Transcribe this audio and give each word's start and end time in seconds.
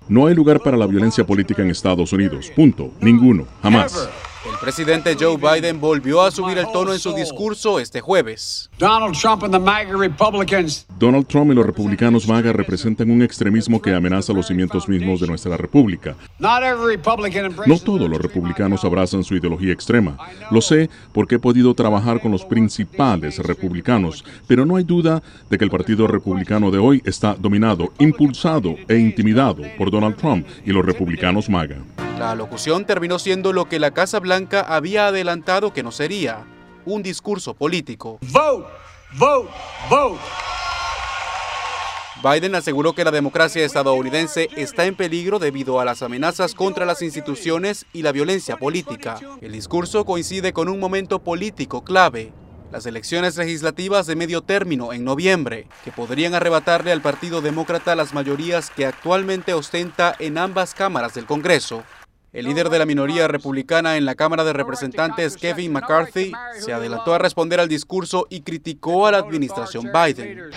No 0.08 0.28
hay 0.28 0.36
lugar 0.36 0.62
para 0.62 0.78
la 0.78 0.88
violencia 0.88 1.26
política 1.26 1.62
en 1.62 1.72
Estados 1.72 2.14
Unidos. 2.14 2.50
Punto. 2.56 2.94
Ninguno. 3.02 3.46
Jamás. 3.62 4.10
El 4.46 4.58
presidente 4.62 5.18
Joe 5.20 5.36
Biden 5.36 5.82
volvió 5.82 6.22
a 6.22 6.32
subir 6.32 6.58
el 6.58 6.72
tono 6.72 6.94
en 6.94 7.00
su 7.00 7.14
discurso 7.14 7.78
este 7.78 8.00
jueves. 8.00 8.70
Donald 8.80 9.18
Trump 11.28 11.52
y 11.52 11.56
los 11.56 11.66
republicanos 11.66 12.26
MAGA 12.26 12.54
representan 12.54 13.12
un 13.12 13.22
extremismo 13.22 13.82
que 13.82 13.94
amenaza 13.94 14.32
los 14.32 14.48
cimientos 14.48 14.88
mismos 14.88 15.20
de 15.20 15.28
nuestra 15.28 15.58
república. 15.58 16.16
No 16.40 17.80
todos 17.80 18.10
los 18.10 18.22
republicanos 18.22 18.86
abrazan 18.86 19.26
su 19.26 19.36
ideología 19.36 19.74
extrema. 19.74 20.18
Lo 20.52 20.62
sé 20.62 20.90
porque 21.12 21.36
he 21.36 21.40
podido 21.40 21.74
trabajar 21.74 22.22
con 22.22 22.32
los 22.32 22.46
principales 22.46 23.40
republicanos, 23.40 24.24
pero 24.48 24.66
no 24.66 24.78
hay 24.78 24.86
duda 24.86 25.22
de 25.50 25.58
que 25.58 25.66
el 25.66 25.72
Partido 25.72 26.08
Republicano 26.08 26.72
de 26.72 26.78
hoy 26.78 27.02
está 27.04 27.34
dominado, 27.34 27.92
impulsado 28.00 28.78
e 28.88 28.96
intimidado 28.96 29.64
por 29.78 29.92
Donald 29.92 30.16
Trump 30.16 30.48
y 30.66 30.72
los 30.72 30.86
republicanos 30.86 31.50
MAGA. 31.50 32.09
La 32.20 32.36
locución 32.36 32.84
terminó 32.84 33.18
siendo 33.18 33.54
lo 33.54 33.70
que 33.70 33.80
la 33.80 33.92
Casa 33.92 34.20
Blanca 34.20 34.60
había 34.60 35.08
adelantado 35.08 35.72
que 35.72 35.84
no 35.84 35.94
sería, 35.94 36.46
un 36.84 37.02
discurso 37.02 37.54
político. 37.54 38.20
Vote, 38.34 38.68
vote, 39.18 39.50
vote. 39.90 40.20
Biden 42.22 42.56
aseguró 42.56 42.92
que 42.92 43.06
la 43.06 43.12
democracia 43.12 43.64
estadounidense 43.64 44.50
está 44.58 44.86
en 44.86 44.98
peligro 44.98 45.40
debido 45.40 45.80
a 45.80 45.86
las 45.86 46.04
amenazas 46.04 46.56
contra 46.56 46.86
las 46.86 47.02
instituciones 47.02 47.86
y 47.94 48.02
la 48.02 48.12
violencia 48.12 48.58
política. 48.58 49.18
El 49.40 49.54
discurso 49.54 50.04
coincide 50.04 50.52
con 50.52 50.68
un 50.68 50.78
momento 50.78 51.20
político 51.24 51.86
clave, 51.86 52.34
las 52.70 52.86
elecciones 52.86 53.38
legislativas 53.38 54.08
de 54.08 54.18
medio 54.18 54.42
término 54.42 54.92
en 54.92 55.06
noviembre, 55.06 55.68
que 55.86 55.94
podrían 55.94 56.34
arrebatarle 56.34 56.92
al 56.92 57.02
Partido 57.02 57.40
Demócrata 57.40 57.96
las 57.96 58.14
mayorías 58.14 58.70
que 58.70 58.86
actualmente 58.86 59.54
ostenta 59.54 60.14
en 60.20 60.38
ambas 60.38 60.74
cámaras 60.74 61.14
del 61.14 61.26
Congreso. 61.26 61.84
El 62.32 62.46
líder 62.46 62.70
de 62.70 62.78
la 62.78 62.86
minoría 62.86 63.28
republicana 63.28 63.98
en 63.98 64.06
la 64.06 64.14
Cámara 64.14 64.44
de 64.44 64.54
Representantes, 64.54 65.36
Kevin 65.36 65.74
McCarthy, 65.74 66.32
se 66.60 66.72
adelantó 66.72 67.16
a 67.16 67.18
responder 67.18 67.60
al 67.60 67.68
discurso 67.68 68.28
y 68.30 68.42
criticó 68.42 69.08
a 69.08 69.12
la 69.12 69.18
administración 69.18 69.90
Biden. 69.92 70.52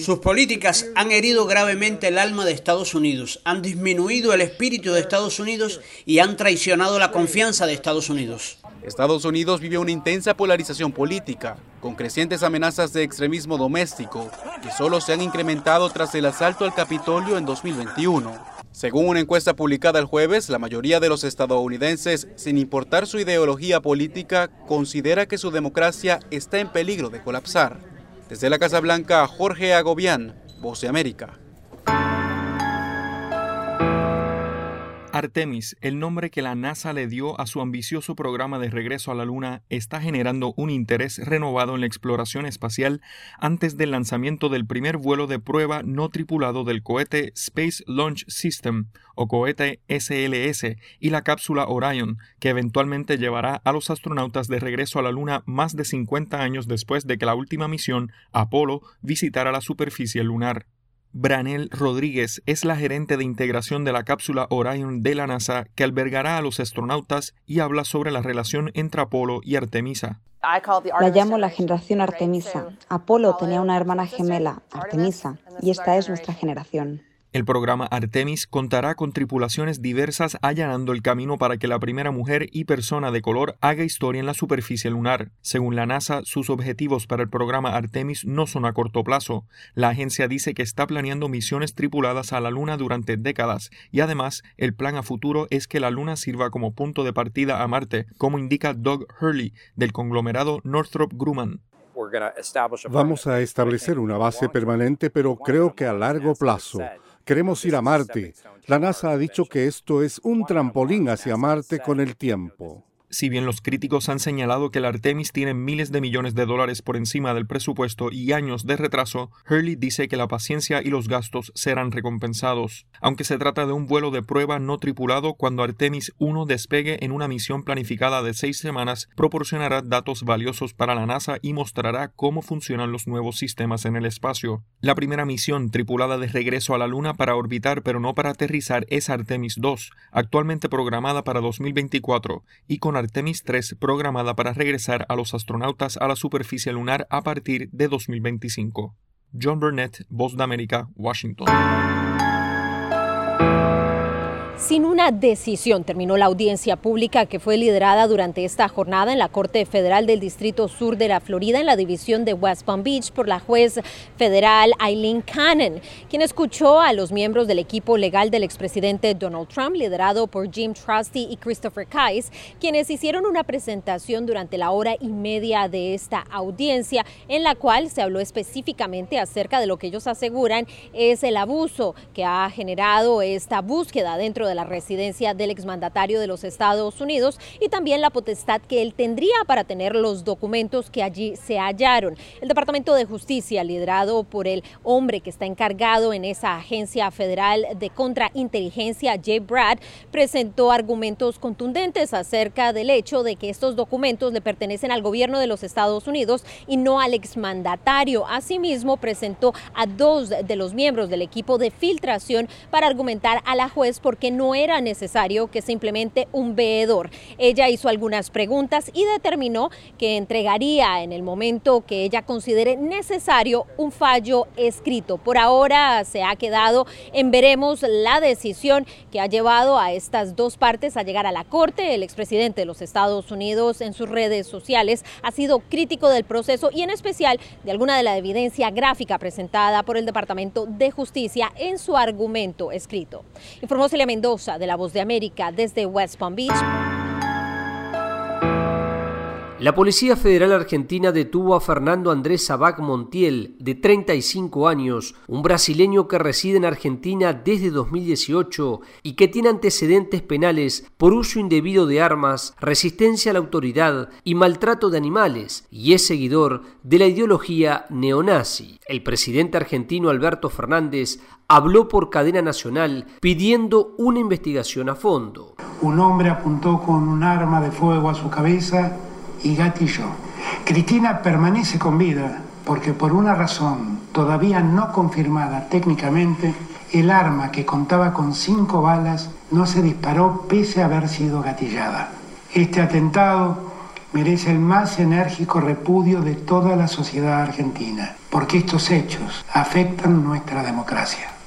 Sus 0.00 0.18
políticas 0.18 0.84
han 0.94 1.12
herido 1.12 1.46
gravemente 1.46 2.08
el 2.08 2.18
alma 2.18 2.44
de 2.44 2.52
Estados 2.52 2.94
Unidos, 2.94 3.40
han 3.44 3.62
disminuido 3.62 4.34
el 4.34 4.42
espíritu 4.42 4.92
de 4.92 5.00
Estados 5.00 5.40
Unidos 5.40 5.80
y 6.04 6.18
han 6.18 6.36
traicionado 6.36 6.98
la 6.98 7.10
confianza 7.10 7.64
de 7.64 7.72
Estados 7.72 8.10
Unidos. 8.10 8.58
Estados 8.82 9.24
Unidos 9.24 9.62
vive 9.62 9.78
una 9.78 9.92
intensa 9.92 10.34
polarización 10.34 10.92
política, 10.92 11.56
con 11.80 11.94
crecientes 11.94 12.42
amenazas 12.42 12.92
de 12.92 13.02
extremismo 13.02 13.56
doméstico, 13.56 14.30
que 14.62 14.70
solo 14.70 15.00
se 15.00 15.14
han 15.14 15.22
incrementado 15.22 15.88
tras 15.88 16.14
el 16.14 16.26
asalto 16.26 16.66
al 16.66 16.74
Capitolio 16.74 17.38
en 17.38 17.46
2021. 17.46 18.59
Según 18.72 19.08
una 19.08 19.20
encuesta 19.20 19.54
publicada 19.56 19.98
el 19.98 20.04
jueves, 20.04 20.48
la 20.48 20.58
mayoría 20.58 21.00
de 21.00 21.08
los 21.08 21.24
estadounidenses, 21.24 22.28
sin 22.36 22.56
importar 22.56 23.06
su 23.06 23.18
ideología 23.18 23.80
política, 23.80 24.48
considera 24.68 25.26
que 25.26 25.38
su 25.38 25.50
democracia 25.50 26.20
está 26.30 26.60
en 26.60 26.68
peligro 26.68 27.10
de 27.10 27.20
colapsar. 27.20 27.78
Desde 28.28 28.48
la 28.48 28.60
Casa 28.60 28.78
Blanca, 28.78 29.26
Jorge 29.26 29.74
Agobián, 29.74 30.36
Voz 30.60 30.80
de 30.82 30.88
América. 30.88 31.38
Artemis, 35.20 35.76
el 35.82 35.98
nombre 35.98 36.30
que 36.30 36.40
la 36.40 36.54
NASA 36.54 36.94
le 36.94 37.06
dio 37.06 37.38
a 37.38 37.46
su 37.46 37.60
ambicioso 37.60 38.16
programa 38.16 38.58
de 38.58 38.70
regreso 38.70 39.12
a 39.12 39.14
la 39.14 39.26
Luna, 39.26 39.62
está 39.68 40.00
generando 40.00 40.54
un 40.56 40.70
interés 40.70 41.18
renovado 41.18 41.74
en 41.74 41.82
la 41.82 41.86
exploración 41.86 42.46
espacial 42.46 43.02
antes 43.38 43.76
del 43.76 43.90
lanzamiento 43.90 44.48
del 44.48 44.66
primer 44.66 44.96
vuelo 44.96 45.26
de 45.26 45.38
prueba 45.38 45.82
no 45.84 46.08
tripulado 46.08 46.64
del 46.64 46.82
cohete 46.82 47.32
Space 47.34 47.84
Launch 47.86 48.24
System 48.28 48.86
o 49.14 49.28
cohete 49.28 49.82
SLS 49.88 50.76
y 50.98 51.10
la 51.10 51.22
cápsula 51.22 51.66
Orion, 51.66 52.16
que 52.38 52.48
eventualmente 52.48 53.18
llevará 53.18 53.60
a 53.62 53.72
los 53.72 53.90
astronautas 53.90 54.48
de 54.48 54.58
regreso 54.58 54.98
a 54.98 55.02
la 55.02 55.12
Luna 55.12 55.42
más 55.44 55.76
de 55.76 55.84
50 55.84 56.40
años 56.42 56.66
después 56.66 57.06
de 57.06 57.18
que 57.18 57.26
la 57.26 57.34
última 57.34 57.68
misión, 57.68 58.10
Apolo, 58.32 58.80
visitara 59.02 59.52
la 59.52 59.60
superficie 59.60 60.24
lunar. 60.24 60.64
Branel 61.12 61.68
Rodríguez 61.70 62.40
es 62.46 62.64
la 62.64 62.76
gerente 62.76 63.16
de 63.16 63.24
integración 63.24 63.84
de 63.84 63.92
la 63.92 64.04
cápsula 64.04 64.46
Orion 64.50 65.02
de 65.02 65.16
la 65.16 65.26
NASA 65.26 65.64
que 65.74 65.82
albergará 65.82 66.36
a 66.36 66.42
los 66.42 66.60
astronautas 66.60 67.34
y 67.46 67.60
habla 67.60 67.84
sobre 67.84 68.12
la 68.12 68.22
relación 68.22 68.70
entre 68.74 69.02
Apolo 69.02 69.40
y 69.42 69.56
Artemisa. 69.56 70.20
La 70.42 71.10
llamo 71.10 71.36
la 71.36 71.50
generación 71.50 72.00
Artemisa. 72.00 72.68
Apolo 72.88 73.36
tenía 73.36 73.60
una 73.60 73.76
hermana 73.76 74.06
gemela, 74.06 74.62
Artemisa, 74.72 75.38
y 75.60 75.70
esta 75.70 75.96
es 75.96 76.08
nuestra 76.08 76.32
generación. 76.32 77.02
El 77.32 77.44
programa 77.44 77.84
Artemis 77.84 78.48
contará 78.48 78.96
con 78.96 79.12
tripulaciones 79.12 79.80
diversas 79.80 80.36
allanando 80.42 80.92
el 80.92 81.00
camino 81.00 81.38
para 81.38 81.58
que 81.58 81.68
la 81.68 81.78
primera 81.78 82.10
mujer 82.10 82.48
y 82.50 82.64
persona 82.64 83.12
de 83.12 83.22
color 83.22 83.56
haga 83.60 83.84
historia 83.84 84.18
en 84.18 84.26
la 84.26 84.34
superficie 84.34 84.90
lunar. 84.90 85.30
Según 85.40 85.76
la 85.76 85.86
NASA, 85.86 86.22
sus 86.24 86.50
objetivos 86.50 87.06
para 87.06 87.22
el 87.22 87.28
programa 87.28 87.76
Artemis 87.76 88.24
no 88.24 88.48
son 88.48 88.64
a 88.64 88.72
corto 88.72 89.04
plazo. 89.04 89.44
La 89.74 89.90
agencia 89.90 90.26
dice 90.26 90.54
que 90.54 90.62
está 90.62 90.88
planeando 90.88 91.28
misiones 91.28 91.76
tripuladas 91.76 92.32
a 92.32 92.40
la 92.40 92.50
Luna 92.50 92.76
durante 92.76 93.16
décadas 93.16 93.70
y 93.92 94.00
además 94.00 94.42
el 94.56 94.74
plan 94.74 94.96
a 94.96 95.04
futuro 95.04 95.46
es 95.50 95.68
que 95.68 95.78
la 95.78 95.92
Luna 95.92 96.16
sirva 96.16 96.50
como 96.50 96.74
punto 96.74 97.04
de 97.04 97.12
partida 97.12 97.62
a 97.62 97.68
Marte, 97.68 98.06
como 98.18 98.40
indica 98.40 98.74
Doug 98.74 99.06
Hurley 99.20 99.54
del 99.76 99.92
conglomerado 99.92 100.58
Northrop 100.64 101.12
Grumman. 101.14 101.60
Vamos 102.88 103.26
a 103.26 103.40
establecer 103.40 103.98
una 103.98 104.16
base 104.16 104.48
permanente, 104.48 105.10
pero 105.10 105.36
creo 105.36 105.74
que 105.74 105.84
a 105.84 105.92
largo 105.92 106.34
plazo. 106.34 106.80
Queremos 107.30 107.64
ir 107.64 107.76
a 107.76 107.80
Marte. 107.80 108.34
La 108.66 108.80
NASA 108.80 109.12
ha 109.12 109.16
dicho 109.16 109.44
que 109.44 109.68
esto 109.68 110.02
es 110.02 110.18
un 110.24 110.44
trampolín 110.44 111.08
hacia 111.08 111.36
Marte 111.36 111.78
con 111.78 112.00
el 112.00 112.16
tiempo. 112.16 112.84
Si 113.12 113.28
bien 113.28 113.44
los 113.44 113.60
críticos 113.60 114.08
han 114.08 114.20
señalado 114.20 114.70
que 114.70 114.78
el 114.78 114.84
Artemis 114.84 115.32
tiene 115.32 115.52
miles 115.52 115.90
de 115.90 116.00
millones 116.00 116.36
de 116.36 116.46
dólares 116.46 116.80
por 116.80 116.96
encima 116.96 117.34
del 117.34 117.44
presupuesto 117.44 118.12
y 118.12 118.30
años 118.30 118.66
de 118.66 118.76
retraso, 118.76 119.32
Hurley 119.50 119.74
dice 119.74 120.06
que 120.06 120.16
la 120.16 120.28
paciencia 120.28 120.80
y 120.80 120.90
los 120.90 121.08
gastos 121.08 121.50
serán 121.56 121.90
recompensados. 121.90 122.86
Aunque 123.00 123.24
se 123.24 123.36
trata 123.36 123.66
de 123.66 123.72
un 123.72 123.88
vuelo 123.88 124.12
de 124.12 124.22
prueba 124.22 124.60
no 124.60 124.78
tripulado, 124.78 125.34
cuando 125.34 125.64
Artemis 125.64 126.12
1 126.18 126.46
despegue 126.46 127.04
en 127.04 127.10
una 127.10 127.26
misión 127.26 127.64
planificada 127.64 128.22
de 128.22 128.32
seis 128.32 128.58
semanas, 128.58 129.08
proporcionará 129.16 129.82
datos 129.82 130.22
valiosos 130.22 130.72
para 130.72 130.94
la 130.94 131.04
NASA 131.04 131.38
y 131.42 131.52
mostrará 131.52 132.12
cómo 132.12 132.42
funcionan 132.42 132.92
los 132.92 133.08
nuevos 133.08 133.38
sistemas 133.38 133.86
en 133.86 133.96
el 133.96 134.06
espacio. 134.06 134.62
La 134.80 134.94
primera 134.94 135.24
misión 135.24 135.70
tripulada 135.70 136.16
de 136.16 136.28
regreso 136.28 136.76
a 136.76 136.78
la 136.78 136.86
Luna 136.86 137.14
para 137.14 137.34
orbitar 137.34 137.82
pero 137.82 137.98
no 137.98 138.14
para 138.14 138.30
aterrizar 138.30 138.86
es 138.88 139.10
Artemis 139.10 139.56
2, 139.58 139.90
actualmente 140.12 140.68
programada 140.68 141.24
para 141.24 141.40
2024, 141.40 142.44
y 142.68 142.78
con 142.78 142.99
Artemis 143.00 143.42
3 143.42 143.76
programada 143.78 144.34
para 144.34 144.52
regresar 144.52 145.06
a 145.08 145.16
los 145.16 145.34
astronautas 145.34 145.96
a 145.96 146.06
la 146.06 146.16
superficie 146.16 146.72
lunar 146.72 147.06
a 147.10 147.22
partir 147.22 147.68
de 147.72 147.88
2025. 147.88 148.94
John 149.32 149.58
Burnett, 149.58 150.04
Voz 150.08 150.36
de 150.36 150.42
América, 150.42 150.88
Washington. 150.94 151.46
Sin 154.60 154.84
una 154.84 155.10
decisión 155.10 155.84
terminó 155.84 156.18
la 156.18 156.26
audiencia 156.26 156.76
pública 156.76 157.24
que 157.24 157.40
fue 157.40 157.56
liderada 157.56 158.06
durante 158.06 158.44
esta 158.44 158.68
jornada 158.68 159.10
en 159.10 159.18
la 159.18 159.28
Corte 159.28 159.64
Federal 159.64 160.06
del 160.06 160.20
Distrito 160.20 160.68
Sur 160.68 160.98
de 160.98 161.08
la 161.08 161.20
Florida 161.20 161.58
en 161.58 161.66
la 161.66 161.76
división 161.76 162.26
de 162.26 162.34
West 162.34 162.64
Palm 162.64 162.82
Beach 162.82 163.10
por 163.10 163.26
la 163.26 163.40
juez 163.40 163.80
federal 164.18 164.72
Eileen 164.86 165.22
Cannon, 165.22 165.80
quien 166.10 166.20
escuchó 166.20 166.78
a 166.78 166.92
los 166.92 167.10
miembros 167.10 167.48
del 167.48 167.58
equipo 167.58 167.96
legal 167.96 168.30
del 168.30 168.44
expresidente 168.44 169.14
Donald 169.14 169.48
Trump, 169.48 169.74
liderado 169.74 170.26
por 170.26 170.52
Jim 170.52 170.74
Trusty 170.74 171.26
y 171.30 171.38
Christopher 171.38 171.86
Kais, 171.86 172.30
quienes 172.60 172.90
hicieron 172.90 173.24
una 173.24 173.44
presentación 173.44 174.26
durante 174.26 174.58
la 174.58 174.72
hora 174.72 174.94
y 175.00 175.08
media 175.08 175.68
de 175.68 175.94
esta 175.94 176.26
audiencia, 176.30 177.06
en 177.28 177.44
la 177.44 177.54
cual 177.54 177.88
se 177.88 178.02
habló 178.02 178.20
específicamente 178.20 179.18
acerca 179.18 179.58
de 179.58 179.66
lo 179.66 179.78
que 179.78 179.86
ellos 179.86 180.06
aseguran 180.06 180.66
es 180.92 181.24
el 181.24 181.38
abuso 181.38 181.94
que 182.12 182.24
ha 182.24 182.50
generado 182.50 183.22
esta 183.22 183.62
búsqueda 183.62 184.18
dentro 184.18 184.46
de 184.46 184.49
de 184.50 184.54
la 184.54 184.64
residencia 184.64 185.32
del 185.32 185.50
exmandatario 185.50 186.20
de 186.20 186.26
los 186.26 186.44
Estados 186.44 187.00
Unidos 187.00 187.38
y 187.58 187.70
también 187.70 188.02
la 188.02 188.10
potestad 188.10 188.60
que 188.60 188.82
él 188.82 188.92
tendría 188.92 189.36
para 189.46 189.64
tener 189.64 189.96
los 189.96 190.24
documentos 190.24 190.90
que 190.90 191.02
allí 191.02 191.36
se 191.36 191.58
hallaron. 191.58 192.18
El 192.42 192.48
Departamento 192.48 192.92
de 192.94 193.06
Justicia, 193.06 193.64
liderado 193.64 194.24
por 194.24 194.46
el 194.46 194.62
hombre 194.82 195.20
que 195.20 195.30
está 195.30 195.46
encargado 195.46 196.12
en 196.12 196.24
esa 196.24 196.56
agencia 196.56 197.10
federal 197.10 197.66
de 197.78 197.90
contrainteligencia, 197.90 199.18
Jay 199.24 199.38
Brad, 199.38 199.78
presentó 200.10 200.72
argumentos 200.72 201.38
contundentes 201.38 202.12
acerca 202.12 202.72
del 202.72 202.90
hecho 202.90 203.22
de 203.22 203.36
que 203.36 203.50
estos 203.50 203.76
documentos 203.76 204.32
le 204.32 204.40
pertenecen 204.40 204.92
al 204.92 205.02
gobierno 205.02 205.38
de 205.38 205.46
los 205.46 205.62
Estados 205.62 206.06
Unidos 206.06 206.44
y 206.66 206.76
no 206.76 207.00
al 207.00 207.14
exmandatario. 207.14 208.26
Asimismo, 208.26 208.96
presentó 208.96 209.54
a 209.74 209.86
dos 209.86 210.30
de 210.30 210.56
los 210.56 210.74
miembros 210.74 211.08
del 211.08 211.22
equipo 211.22 211.58
de 211.58 211.70
filtración 211.70 212.48
para 212.70 212.86
argumentar 212.86 213.42
a 213.44 213.54
la 213.54 213.68
juez 213.68 214.00
porque 214.00 214.30
no 214.30 214.39
no 214.40 214.54
era 214.54 214.80
necesario 214.80 215.50
que 215.50 215.60
simplemente 215.60 216.26
un 216.32 216.56
veedor. 216.56 217.10
Ella 217.36 217.68
hizo 217.68 217.90
algunas 217.90 218.30
preguntas 218.30 218.90
y 218.94 219.04
determinó 219.04 219.68
que 219.98 220.16
entregaría 220.16 221.02
en 221.02 221.12
el 221.12 221.22
momento 221.22 221.84
que 221.86 222.04
ella 222.04 222.22
considere 222.22 222.78
necesario 222.78 223.66
un 223.76 223.92
fallo 223.92 224.46
escrito. 224.56 225.18
Por 225.18 225.36
ahora 225.36 226.06
se 226.06 226.22
ha 226.22 226.36
quedado 226.36 226.86
en 227.12 227.30
veremos 227.30 227.84
la 227.86 228.18
decisión 228.20 228.86
que 229.12 229.20
ha 229.20 229.26
llevado 229.26 229.78
a 229.78 229.92
estas 229.92 230.36
dos 230.36 230.56
partes 230.56 230.96
a 230.96 231.02
llegar 231.02 231.26
a 231.26 231.32
la 231.32 231.44
Corte. 231.44 231.94
El 231.94 232.02
expresidente 232.02 232.62
de 232.62 232.64
los 232.64 232.80
Estados 232.80 233.30
Unidos 233.30 233.82
en 233.82 233.92
sus 233.92 234.08
redes 234.08 234.46
sociales 234.46 235.04
ha 235.22 235.32
sido 235.32 235.58
crítico 235.58 236.08
del 236.08 236.24
proceso 236.24 236.70
y 236.72 236.80
en 236.80 236.88
especial 236.88 237.38
de 237.62 237.72
alguna 237.72 237.94
de 237.98 238.04
la 238.04 238.16
evidencia 238.16 238.70
gráfica 238.70 239.18
presentada 239.18 239.82
por 239.82 239.98
el 239.98 240.06
Departamento 240.06 240.64
de 240.64 240.90
Justicia 240.90 241.52
en 241.56 241.78
su 241.78 241.94
argumento 241.94 242.72
escrito. 242.72 243.22
Informó 243.60 243.90
Celia 243.90 244.06
Mendoza 244.06 244.29
de 244.30 244.66
La 244.66 244.76
Voz 244.76 244.92
de 244.92 245.00
América 245.00 245.50
desde 245.50 245.86
West 245.86 246.16
Palm 246.16 246.36
Beach. 246.36 247.09
La 249.60 249.74
Policía 249.74 250.16
Federal 250.16 250.52
Argentina 250.52 251.12
detuvo 251.12 251.54
a 251.54 251.60
Fernando 251.60 252.10
Andrés 252.10 252.46
Sabac 252.46 252.78
Montiel, 252.78 253.56
de 253.58 253.74
35 253.74 254.68
años, 254.68 255.14
un 255.28 255.42
brasileño 255.42 256.08
que 256.08 256.18
reside 256.18 256.56
en 256.56 256.64
Argentina 256.64 257.34
desde 257.34 257.68
2018 257.68 258.80
y 259.02 259.16
que 259.16 259.28
tiene 259.28 259.50
antecedentes 259.50 260.22
penales 260.22 260.90
por 260.96 261.12
uso 261.12 261.38
indebido 261.40 261.86
de 261.86 262.00
armas, 262.00 262.54
resistencia 262.58 263.32
a 263.32 263.34
la 263.34 263.40
autoridad 263.40 264.08
y 264.24 264.34
maltrato 264.34 264.88
de 264.88 264.96
animales, 264.96 265.66
y 265.70 265.92
es 265.92 266.06
seguidor 266.06 266.62
de 266.82 266.98
la 266.98 267.04
ideología 267.04 267.84
neonazi. 267.90 268.80
El 268.88 269.02
presidente 269.02 269.58
argentino 269.58 270.08
Alberto 270.08 270.48
Fernández 270.48 271.20
habló 271.48 271.86
por 271.86 272.08
cadena 272.08 272.40
nacional 272.40 273.04
pidiendo 273.20 273.94
una 273.98 274.20
investigación 274.20 274.88
a 274.88 274.94
fondo. 274.94 275.56
Un 275.82 276.00
hombre 276.00 276.30
apuntó 276.30 276.80
con 276.80 277.06
un 277.06 277.22
arma 277.22 277.60
de 277.60 277.70
fuego 277.70 278.08
a 278.08 278.14
su 278.14 278.30
cabeza 278.30 278.96
y 279.42 279.56
gatilló. 279.56 280.06
Cristina 280.64 281.22
permanece 281.22 281.78
con 281.78 281.98
vida 281.98 282.42
porque 282.64 282.92
por 282.92 283.12
una 283.12 283.34
razón 283.34 284.00
todavía 284.12 284.60
no 284.60 284.92
confirmada 284.92 285.68
técnicamente, 285.68 286.54
el 286.92 287.10
arma 287.10 287.50
que 287.50 287.64
contaba 287.64 288.12
con 288.12 288.34
cinco 288.34 288.82
balas 288.82 289.30
no 289.50 289.66
se 289.66 289.82
disparó 289.82 290.46
pese 290.48 290.82
a 290.82 290.86
haber 290.86 291.08
sido 291.08 291.42
gatillada. 291.42 292.10
Este 292.52 292.80
atentado 292.80 293.70
merece 294.12 294.50
el 294.50 294.58
más 294.58 294.98
enérgico 294.98 295.60
repudio 295.60 296.20
de 296.20 296.34
toda 296.34 296.76
la 296.76 296.88
sociedad 296.88 297.42
argentina, 297.42 298.16
porque 298.28 298.58
estos 298.58 298.90
hechos 298.90 299.44
afectan 299.52 300.24
nuestra 300.24 300.62
democracia. 300.62 301.39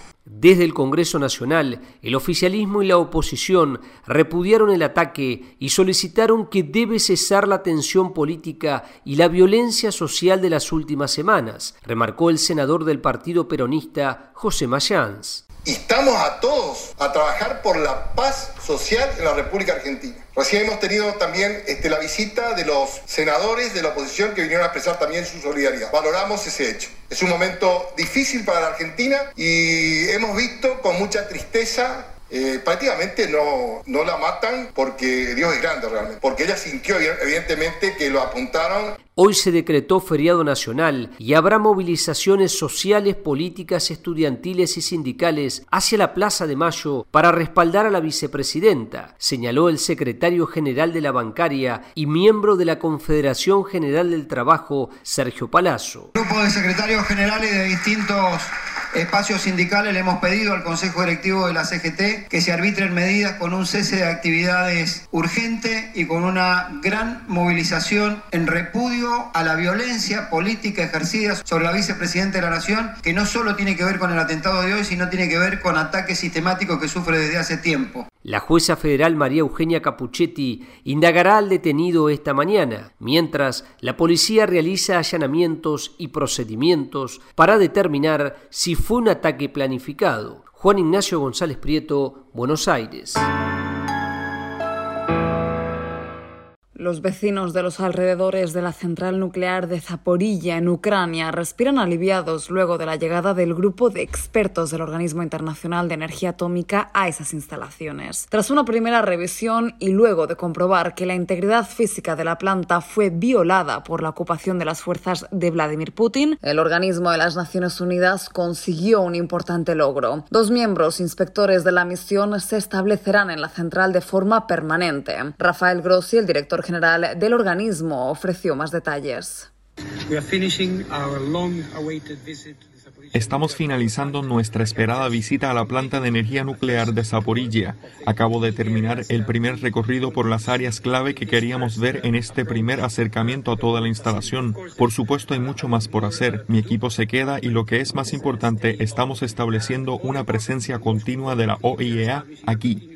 Desde 0.44 0.66
el 0.66 0.74
Congreso 0.74 1.20
Nacional, 1.20 1.80
el 2.02 2.16
oficialismo 2.16 2.84
y 2.84 2.88
la 2.88 2.98
oposición 2.98 3.80
repudiaron 4.06 4.72
el 4.72 4.84
ataque 4.84 5.56
y 5.58 5.70
solicitaron 5.70 6.48
que 6.48 6.64
debe 6.64 7.00
cesar 7.00 7.48
la 7.48 7.64
tensión 7.64 8.14
política 8.14 8.84
y 9.06 9.16
la 9.16 9.30
violencia 9.30 9.90
social 9.94 10.42
de 10.42 10.50
las 10.50 10.74
últimas 10.74 11.12
semanas, 11.12 11.78
remarcó 11.84 12.30
el 12.30 12.40
senador 12.40 12.84
del 12.84 13.00
Partido 13.00 13.48
Peronista, 13.48 14.32
José 14.34 14.68
Mayans. 14.68 15.48
Estamos 15.66 16.20
a 16.20 16.42
todos 16.42 16.94
a 17.00 17.14
trabajar 17.14 17.62
por 17.62 17.78
la 17.78 18.14
paz 18.16 18.52
social 18.68 19.10
en 19.18 19.24
la 19.24 19.34
República 19.34 19.72
Argentina. 19.72 20.16
Recién 20.36 20.66
hemos 20.66 20.82
tenido 20.82 21.14
también 21.14 21.64
este, 21.68 21.90
la 21.90 22.00
visita 22.00 22.54
de 22.54 22.66
los 22.66 23.00
senadores 23.06 23.74
de 23.74 23.82
la 23.82 23.90
oposición 23.90 24.34
que 24.34 24.42
vinieron 24.42 24.66
a 24.66 24.68
expresar 24.68 25.00
también 25.00 25.26
su 25.26 25.40
solidaridad. 25.40 25.90
Valoramos 25.90 26.46
ese 26.46 26.70
hecho. 26.70 26.90
Es 27.10 27.22
un 27.22 27.30
momento 27.30 27.94
difícil 27.96 28.44
para 28.44 28.60
la 28.60 28.68
Argentina 28.68 29.32
y 29.38 30.10
hemos 30.10 30.36
visto 30.36 30.82
con 30.82 31.00
mucha 31.00 31.30
tristeza 31.30 32.08
eh, 32.36 32.60
prácticamente 32.66 33.30
no, 33.30 33.84
no 33.86 34.04
la 34.04 34.18
matan 34.18 34.72
porque 34.74 35.36
Dios 35.36 35.54
es 35.54 35.62
grande 35.62 35.88
realmente, 35.88 36.20
porque 36.20 36.46
ella 36.46 36.58
sintió 36.58 36.96
evidentemente 36.98 37.96
que 37.96 38.10
lo 38.10 38.22
apuntaron. 38.22 38.98
Hoy 39.14 39.36
se 39.36 39.52
decretó 39.52 40.00
feriado 40.00 40.44
nacional 40.44 41.12
y 41.20 41.36
habrá 41.36 41.60
movilizaciones 41.60 42.58
sociales, 42.58 43.16
políticas, 43.16 43.92
estudiantiles 43.92 44.76
y 44.78 44.82
sindicales 44.82 45.62
hacia 45.70 46.00
la 46.00 46.16
Plaza 46.16 46.48
de 46.48 46.56
Mayo 46.56 47.06
para 47.12 47.32
respaldar 47.32 47.86
a 47.86 47.92
la 47.92 48.00
vicepresidenta, 48.00 49.14
señaló 49.20 49.70
el 49.70 49.78
secretario 49.78 50.48
general 50.48 50.92
de 50.92 51.02
la 51.02 51.12
bancaria 51.12 51.84
y 51.94 52.08
miembro 52.08 52.56
de 52.56 52.66
la 52.66 52.80
Confederación 52.80 53.64
General 53.64 54.10
del 54.10 54.28
Trabajo, 54.28 54.90
Sergio 55.04 55.52
Palazzo. 55.52 56.10
Grupo 56.16 56.42
de 56.42 56.50
secretarios 56.50 57.06
generales 57.06 57.52
de 57.52 57.66
distintos 57.66 58.42
espacios 58.96 59.42
sindicales 59.42 59.94
le 59.94 60.00
hemos 60.00 60.20
pedido 60.20 60.54
al 60.54 60.64
Consejo 60.64 61.02
Directivo 61.02 61.48
de 61.48 61.54
la 61.54 61.66
CGT 61.66 62.28
que 62.30 62.42
se 62.42 62.52
arbitren 62.52 62.94
medidas 62.94 63.34
con 63.34 63.54
un 63.54 63.66
cese 63.66 63.98
de 63.98 64.06
actividades 64.06 65.08
urgente 65.12 65.92
y 65.96 66.06
con 66.06 66.24
una 66.24 66.70
gran 66.82 67.24
movilización 67.28 68.22
en 68.32 68.48
repudio 68.48 69.32
a 69.34 69.44
la 69.44 69.56
violencia 69.56 70.30
política 70.30 70.84
ejercida 70.84 71.36
sobre 71.44 71.66
la 71.66 71.72
vicepresidenta 71.72 72.38
de 72.38 72.44
la 72.44 72.50
Nación, 72.50 72.92
que 73.02 73.14
no 73.14 73.26
solo 73.26 73.56
tiene 73.56 73.76
que 73.76 73.84
ver 73.84 74.00
con 74.00 74.12
el 74.12 74.20
atentado 74.20 74.62
de 74.62 74.74
hoy, 74.74 74.84
sino 74.84 75.10
tiene 75.10 75.30
que 75.30 75.40
ver 75.40 75.60
con 75.62 75.78
ataques 75.78 76.20
sistemáticos 76.20 76.80
que 76.80 76.88
sufre 76.88 77.18
desde 77.18 77.38
hace 77.38 77.58
tiempo. 77.58 78.08
La 78.24 78.40
jueza 78.40 78.78
federal 78.78 79.18
María 79.18 79.42
Eugenia 79.42 79.82
Capuchetti 79.82 80.66
indagará 80.86 81.38
al 81.38 81.50
detenido 81.50 82.08
esta 82.08 82.34
mañana, 82.34 82.94
mientras 82.98 83.66
la 83.82 83.98
policía 83.98 84.46
realiza 84.46 84.98
allanamientos 84.98 85.94
y 85.98 86.08
procedimientos 86.08 87.20
para 87.36 87.58
determinar 87.58 88.38
si 88.50 88.76
fue 88.84 88.98
un 88.98 89.08
ataque 89.08 89.48
planificado. 89.48 90.44
Juan 90.52 90.78
Ignacio 90.78 91.18
González 91.22 91.58
Prieto, 91.58 92.28
Buenos 92.34 92.68
Aires. 92.68 93.16
Los 96.76 97.04
vecinos 97.04 97.54
de 97.54 97.62
los 97.62 97.80
alrededores 97.80 98.52
de 98.52 98.64
la 98.64 98.74
central 98.74 99.20
nuclear 99.20 99.68
de 99.68 99.80
Zaporilla, 99.80 100.58
en 100.58 100.68
Ucrania, 100.68 101.30
respiran 101.30 101.78
aliviados 101.78 102.50
luego 102.50 102.80
de 102.80 102.88
la 102.88 102.96
llegada 102.96 103.36
del 103.36 103.54
grupo 103.54 103.92
de 103.92 104.02
expertos 104.02 104.72
del 104.72 104.82
Organismo 104.82 105.22
Internacional 105.22 105.88
de 105.88 105.94
Energía 105.94 106.32
Atómica 106.32 106.90
a 106.96 107.08
esas 107.08 107.36
instalaciones. 107.36 108.26
Tras 108.28 108.50
una 108.50 108.66
primera 108.66 109.04
revisión 109.04 109.76
y 109.78 109.90
luego 109.90 110.26
de 110.26 110.36
comprobar 110.36 110.96
que 110.96 111.06
la 111.06 111.14
integridad 111.14 111.68
física 111.68 112.16
de 112.16 112.24
la 112.24 112.40
planta 112.40 112.82
fue 112.82 113.12
violada 113.12 113.84
por 113.84 114.02
la 114.02 114.10
ocupación 114.10 114.58
de 114.58 114.66
las 114.66 114.82
fuerzas 114.82 115.28
de 115.30 115.52
Vladimir 115.52 115.94
Putin, 115.94 116.40
el 116.42 116.58
organismo 116.58 117.12
de 117.12 117.20
las 117.20 117.36
Naciones 117.36 117.80
Unidas 117.82 118.30
consiguió 118.30 119.02
un 119.02 119.14
importante 119.14 119.76
logro. 119.76 120.26
Dos 120.32 120.50
miembros 120.50 121.00
inspectores 121.00 121.64
de 121.64 121.72
la 121.72 121.86
misión 121.86 122.40
se 122.40 122.58
establecerán 122.58 123.30
en 123.30 123.42
la 123.42 123.50
central 123.50 123.94
de 123.94 124.02
forma 124.02 124.48
permanente. 124.48 125.16
Rafael 125.38 125.84
Grossi, 125.84 126.18
el 126.18 126.26
director 126.26 126.63
general 126.64 126.74
general 126.74 127.20
del 127.20 127.34
organismo 127.34 128.10
ofreció 128.10 128.56
más 128.56 128.72
detalles. 128.72 129.52
Estamos 133.14 133.56
finalizando 133.56 134.22
nuestra 134.22 134.64
esperada 134.64 135.08
visita 135.10 135.50
a 135.50 135.54
la 135.54 135.66
planta 135.66 136.00
de 136.00 136.08
energía 136.08 136.44
nuclear 136.44 136.94
de 136.94 137.04
Zaporilla. 137.04 137.76
Acabo 138.06 138.40
de 138.40 138.52
terminar 138.52 139.04
el 139.10 139.26
primer 139.26 139.62
recorrido 139.62 140.12
por 140.12 140.28
las 140.28 140.50
áreas 140.50 140.80
clave 140.82 141.16
que 141.16 141.28
queríamos 141.28 141.80
ver 141.80 142.02
en 142.04 142.16
este 142.16 142.46
primer 142.46 142.82
acercamiento 142.82 143.52
a 143.52 143.58
toda 143.58 143.82
la 143.82 143.88
instalación. 143.88 144.56
Por 144.78 144.92
supuesto 144.92 145.34
hay 145.34 145.40
mucho 145.40 145.68
más 145.68 145.88
por 145.88 146.06
hacer. 146.06 146.46
Mi 146.48 146.60
equipo 146.60 146.90
se 146.90 147.08
queda 147.08 147.40
y 147.42 147.50
lo 147.50 147.66
que 147.66 147.82
es 147.82 147.94
más 147.94 148.14
importante, 148.14 148.84
estamos 148.84 149.22
estableciendo 149.22 149.98
una 149.98 150.24
presencia 150.24 150.80
continua 150.80 151.36
de 151.36 151.48
la 151.48 151.58
OIEA 151.62 152.26
aquí 152.46 152.94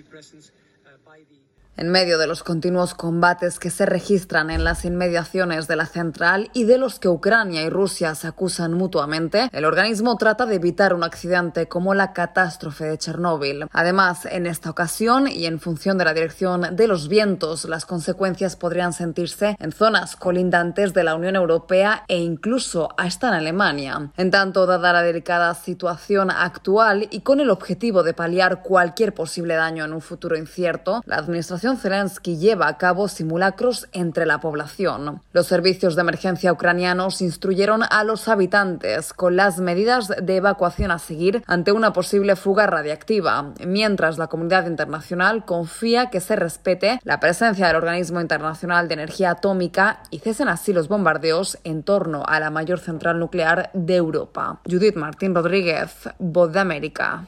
en 1.78 1.90
medio 1.90 2.18
de 2.18 2.28
los 2.28 2.44
continuos 2.44 2.94
combates 2.94 3.60
que 3.60 3.70
se 3.70 3.86
registran 3.86 4.50
en 4.50 4.64
las 4.64 4.84
inmediaciones 4.84 5.68
de 5.68 5.76
la 5.76 5.86
central 5.86 6.50
y 6.54 6.66
de 6.66 6.78
los 6.78 7.00
que 7.00 7.08
Ucrania 7.08 7.62
y 7.62 7.70
Rusia 7.70 8.16
se 8.16 8.28
acusan 8.28 8.74
mutuamente, 8.74 9.50
el 9.52 9.64
organismo 9.64 10.18
trata 10.18 10.46
de 10.46 10.56
evitar 10.56 10.94
un 10.94 11.04
accidente 11.04 11.68
como 11.68 11.94
la 11.94 12.14
catástrofe 12.14 12.86
de 12.86 12.98
Chernóbil. 12.98 13.68
Además, 13.72 14.26
en 14.26 14.48
esta 14.48 14.72
ocasión 14.72 15.28
y 15.28 15.46
en 15.46 15.60
función 15.60 15.98
de 15.98 16.06
la 16.06 16.14
dirección 16.14 16.76
de 16.76 16.88
los 16.88 17.08
vientos, 17.08 17.66
las 17.66 17.86
consecuencias 17.86 18.56
podrían 18.56 18.94
sentirse 18.94 19.56
en 19.60 19.72
zonas 19.72 20.16
colindantes 20.16 20.94
de 20.94 21.04
la 21.04 21.16
Unión 21.16 21.36
Europea 21.36 22.04
e 22.08 22.18
incluso 22.18 22.90
hasta 22.98 23.28
en 23.28 23.36
Alemania. 23.36 24.12
En 24.18 24.32
tanto, 24.32 24.66
dada 24.66 24.94
la 24.94 25.04
delicada 25.04 25.54
situación 25.54 26.32
actual 26.32 27.08
y 27.12 27.22
con 27.22 27.40
el 27.40 27.52
objetivo 27.52 28.02
de 28.02 28.14
paliar 28.14 28.64
cualquier 28.64 29.14
posible 29.14 29.56
daño 29.56 29.86
en 29.86 29.94
un 29.94 30.02
futuro 30.02 30.36
incierto, 30.38 31.02
la 31.06 31.18
Administración 31.18 31.67
Zelensky 31.76 32.38
lleva 32.38 32.68
a 32.68 32.78
cabo 32.78 33.10
simulacros 33.10 33.90
entre 33.92 34.26
la 34.26 34.40
población. 34.40 35.22
Los 35.34 35.48
servicios 35.48 35.96
de 35.96 36.02
emergencia 36.02 36.54
ucranianos 36.54 37.22
instruyeron 37.22 37.82
a 37.90 38.04
los 38.06 38.30
habitantes 38.30 39.12
con 39.12 39.36
las 39.36 39.60
medidas 39.60 40.08
de 40.22 40.38
evacuación 40.38 40.92
a 40.92 41.00
seguir 41.00 41.44
ante 41.48 41.74
una 41.74 41.92
posible 41.92 42.36
fuga 42.38 42.68
radiactiva, 42.68 43.54
mientras 43.66 44.18
la 44.18 44.28
comunidad 44.28 44.68
internacional 44.68 45.44
confía 45.44 46.10
que 46.10 46.22
se 46.22 46.36
respete 46.36 47.00
la 47.04 47.20
presencia 47.20 47.68
del 47.68 47.76
Organismo 47.76 48.22
Internacional 48.22 48.88
de 48.88 48.94
Energía 48.94 49.32
Atómica 49.32 50.04
y 50.12 50.20
cesen 50.20 50.48
así 50.48 50.72
los 50.72 50.88
bombardeos 50.88 51.58
en 51.64 51.84
torno 51.84 52.24
a 52.26 52.40
la 52.40 52.52
mayor 52.52 52.80
central 52.80 53.20
nuclear 53.20 53.72
de 53.74 53.96
Europa. 53.96 54.62
Judith 54.70 54.96
Martín 54.96 55.34
Rodríguez, 55.34 56.10
Voz 56.20 56.54
de 56.54 56.60
América. 56.60 57.26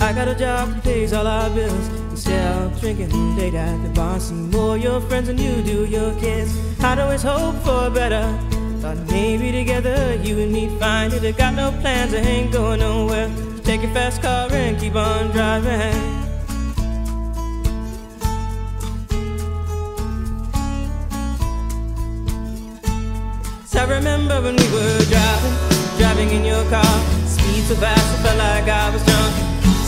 I 0.00 0.12
got 0.12 0.28
a 0.28 0.34
job 0.34 0.74
that 0.74 0.84
pays 0.84 1.12
all 1.12 1.26
our 1.26 1.50
bills. 1.50 1.88
Instead 2.10 2.62
of 2.62 2.80
drinking 2.80 3.36
late 3.36 3.54
at 3.54 3.82
the 3.82 3.88
bar, 3.90 4.20
see 4.20 4.34
more 4.34 4.76
your 4.76 5.00
friends 5.00 5.26
than 5.26 5.38
you 5.38 5.62
do 5.62 5.84
your 5.86 6.14
kids. 6.20 6.56
I'd 6.80 6.98
always 6.98 7.22
hope 7.22 7.56
for 7.64 7.90
better. 7.90 8.26
Thought 8.80 8.98
maybe 9.10 9.50
together 9.50 10.14
you 10.22 10.38
and 10.38 10.52
me 10.52 10.68
find 10.78 11.12
it. 11.12 11.24
I 11.24 11.32
got 11.32 11.54
no 11.54 11.70
plans, 11.80 12.14
I 12.14 12.18
ain't 12.18 12.52
going 12.52 12.80
nowhere. 12.80 13.30
Take 13.64 13.82
your 13.82 13.92
fast 13.92 14.22
car 14.22 14.48
and 14.52 14.78
keep 14.78 14.94
on 14.94 15.30
driving. 15.32 16.18
I 23.78 23.84
remember 23.84 24.42
when 24.42 24.56
we 24.56 24.68
were 24.72 25.04
driving, 25.04 25.98
driving 25.98 26.30
in 26.30 26.44
your 26.44 26.64
car. 26.68 26.98
Speed 27.26 27.62
so 27.62 27.76
fast, 27.76 28.18
I 28.18 28.22
felt 28.24 28.38
like 28.38 28.68
I 28.68 28.90
was 28.90 29.04
drunk. 29.04 29.37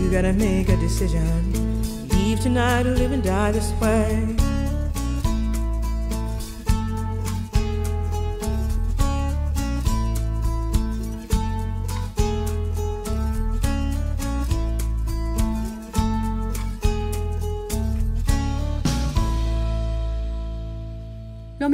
You 0.00 0.10
gotta 0.10 0.32
make 0.32 0.68
a 0.70 0.76
decision. 0.76 1.52
Leave 2.08 2.40
tonight 2.40 2.86
or 2.86 2.96
live 2.96 3.12
and 3.12 3.22
die 3.22 3.52
this 3.52 3.70
way. 3.80 4.39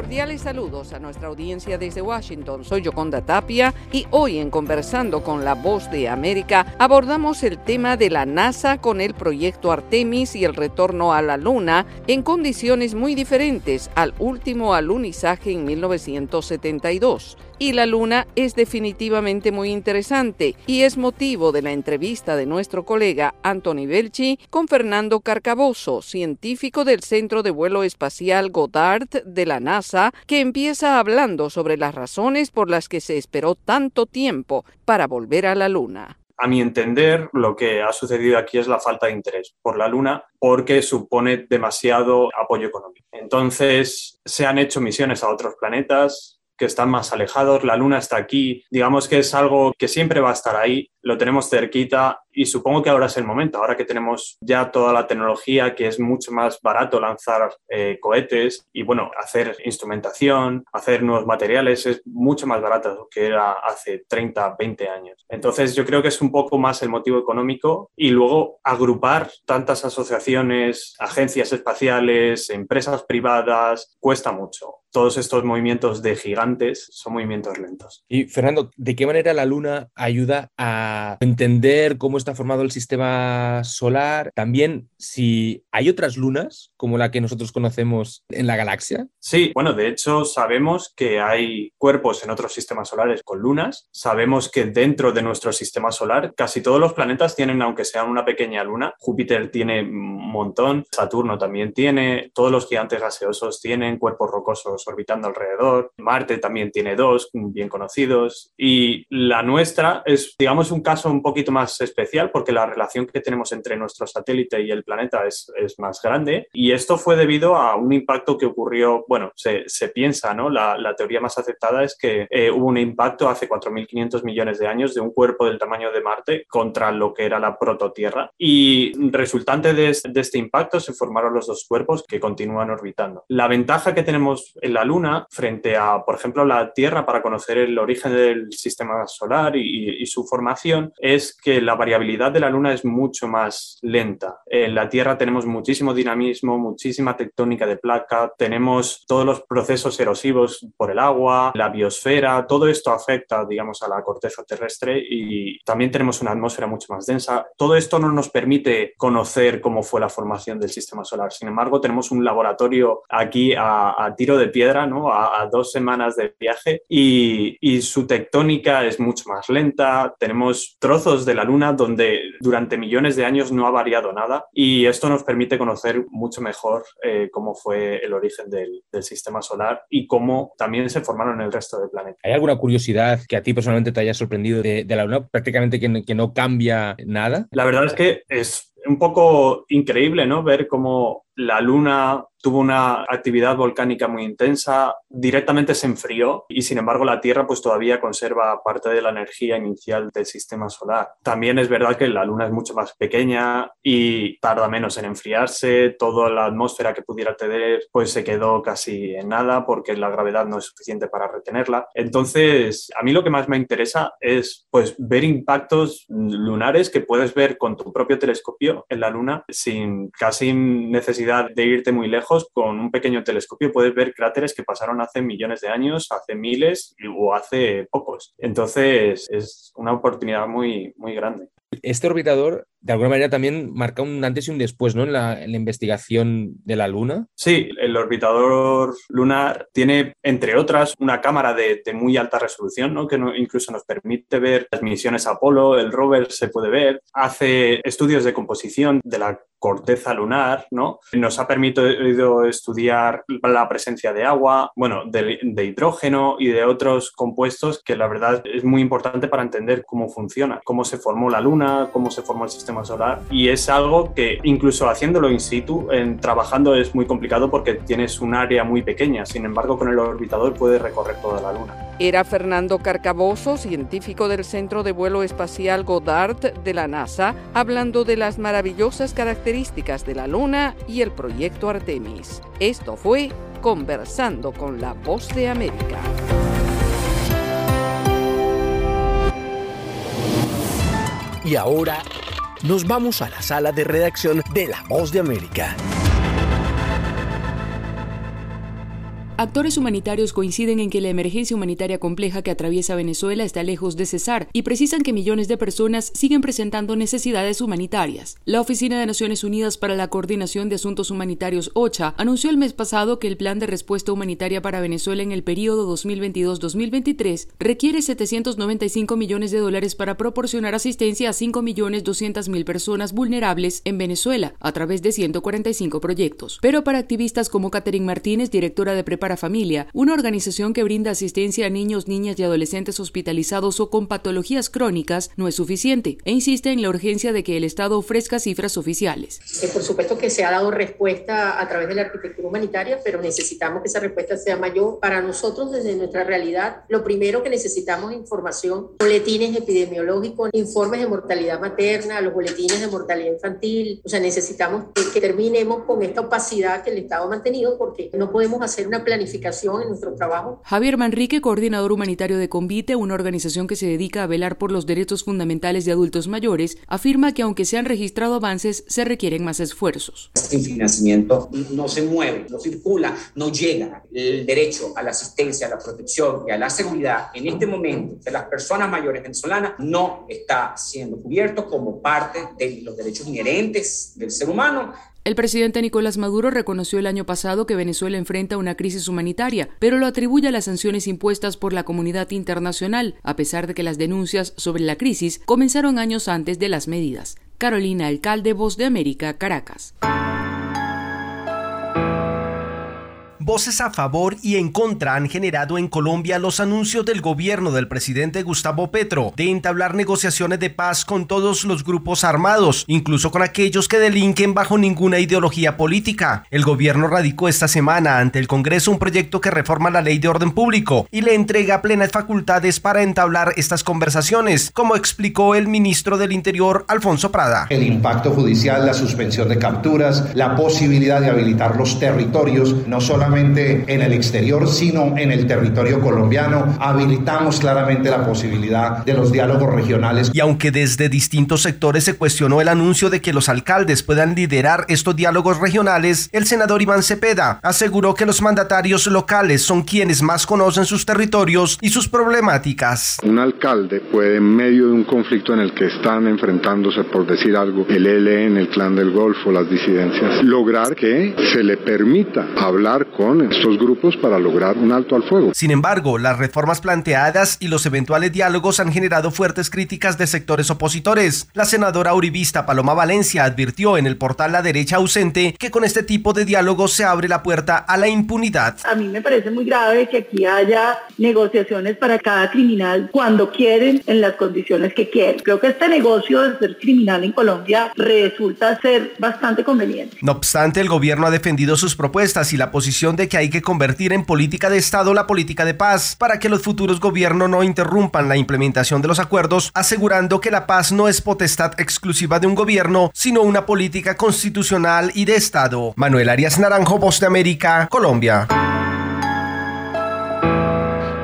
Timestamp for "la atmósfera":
206.30-206.94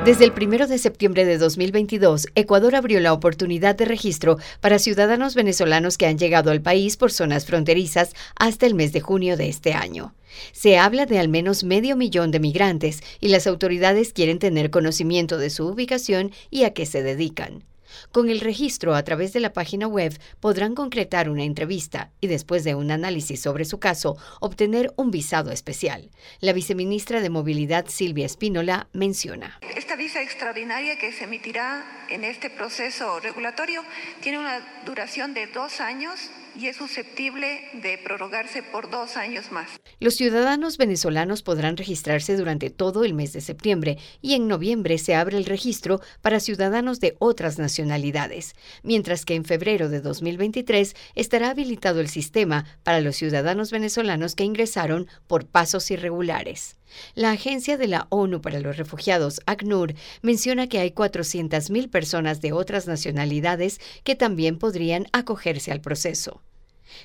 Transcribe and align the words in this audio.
Desde 0.07 0.23
el 0.23 0.31
1 0.31 0.67
de 0.67 0.77
septiembre 0.77 1.25
de 1.25 1.37
2022, 1.37 2.27
Ecuador 2.33 2.75
abrió 2.75 3.01
la 3.01 3.11
oportunidad 3.11 3.75
de 3.75 3.83
registro 3.83 4.37
para 4.61 4.79
ciudadanos 4.79 5.35
venezolanos 5.35 5.97
que 5.97 6.05
han 6.05 6.17
llegado 6.17 6.49
al 6.49 6.61
país 6.61 6.95
por 6.95 7.11
zonas 7.11 7.45
fronterizas 7.45 8.13
hasta 8.37 8.65
el 8.65 8.73
mes 8.73 8.93
de 8.93 9.01
junio 9.01 9.35
de 9.35 9.49
este 9.49 9.73
año. 9.73 10.15
Se 10.53 10.77
habla 10.77 11.07
de 11.07 11.19
al 11.19 11.27
menos 11.27 11.65
medio 11.65 11.97
millón 11.97 12.31
de 12.31 12.39
migrantes 12.39 13.03
y 13.19 13.27
las 13.27 13.47
autoridades 13.47 14.13
quieren 14.13 14.39
tener 14.39 14.69
conocimiento 14.69 15.37
de 15.37 15.49
su 15.49 15.67
ubicación 15.67 16.31
y 16.49 16.63
a 16.63 16.73
qué 16.73 16.85
se 16.85 17.03
dedican. 17.03 17.65
Con 18.11 18.29
el 18.29 18.39
registro 18.39 18.95
a 18.95 19.03
través 19.03 19.33
de 19.33 19.39
la 19.39 19.53
página 19.53 19.87
web 19.87 20.17
podrán 20.39 20.75
concretar 20.75 21.29
una 21.29 21.43
entrevista 21.43 22.11
y 22.21 22.27
después 22.27 22.63
de 22.63 22.75
un 22.75 22.91
análisis 22.91 23.41
sobre 23.41 23.65
su 23.65 23.79
caso 23.79 24.17
obtener 24.39 24.93
un 24.95 25.11
visado 25.11 25.51
especial. 25.51 26.09
La 26.39 26.53
viceministra 26.53 27.21
de 27.21 27.29
Movilidad 27.29 27.87
Silvia 27.87 28.25
Espínola 28.25 28.87
menciona. 28.93 29.59
Esta 29.75 29.95
visa 29.95 30.21
extraordinaria 30.21 30.97
que 30.97 31.11
se 31.11 31.25
emitirá 31.25 31.85
en 32.09 32.23
este 32.23 32.49
proceso 32.49 33.19
regulatorio 33.19 33.83
tiene 34.21 34.39
una 34.39 34.59
duración 34.85 35.33
de 35.33 35.47
dos 35.47 35.79
años 35.79 36.29
y 36.59 36.67
es 36.67 36.77
susceptible 36.77 37.61
de 37.73 37.97
prorrogarse 37.97 38.63
por 38.63 38.89
dos 38.89 39.15
años 39.15 39.51
más. 39.51 39.69
Los 39.99 40.15
ciudadanos 40.15 40.77
venezolanos 40.77 41.43
podrán 41.43 41.77
registrarse 41.77 42.35
durante 42.35 42.69
todo 42.69 43.03
el 43.03 43.13
mes 43.13 43.33
de 43.33 43.41
septiembre 43.41 43.97
y 44.21 44.33
en 44.33 44.47
noviembre 44.47 44.97
se 44.97 45.15
abre 45.15 45.37
el 45.37 45.45
registro 45.45 46.01
para 46.21 46.39
ciudadanos 46.39 46.99
de 46.99 47.15
otras 47.19 47.59
nacionalidades, 47.59 48.55
mientras 48.83 49.25
que 49.25 49.35
en 49.35 49.45
febrero 49.45 49.89
de 49.89 50.01
2023 50.01 50.95
estará 51.15 51.51
habilitado 51.51 51.99
el 51.99 52.09
sistema 52.09 52.65
para 52.83 53.01
los 53.01 53.15
ciudadanos 53.15 53.71
venezolanos 53.71 54.35
que 54.35 54.43
ingresaron 54.43 55.07
por 55.27 55.45
pasos 55.45 55.91
irregulares. 55.91 56.77
La 57.15 57.31
Agencia 57.31 57.77
de 57.77 57.87
la 57.87 58.07
ONU 58.09 58.41
para 58.41 58.59
los 58.59 58.77
Refugiados, 58.77 59.41
ACNUR, 59.45 59.93
menciona 60.21 60.67
que 60.67 60.79
hay 60.79 60.91
400.000 60.91 61.89
personas 61.89 62.41
de 62.41 62.53
otras 62.53 62.87
nacionalidades 62.87 63.79
que 64.03 64.15
también 64.15 64.57
podrían 64.57 65.07
acogerse 65.11 65.71
al 65.71 65.81
proceso. 65.81 66.41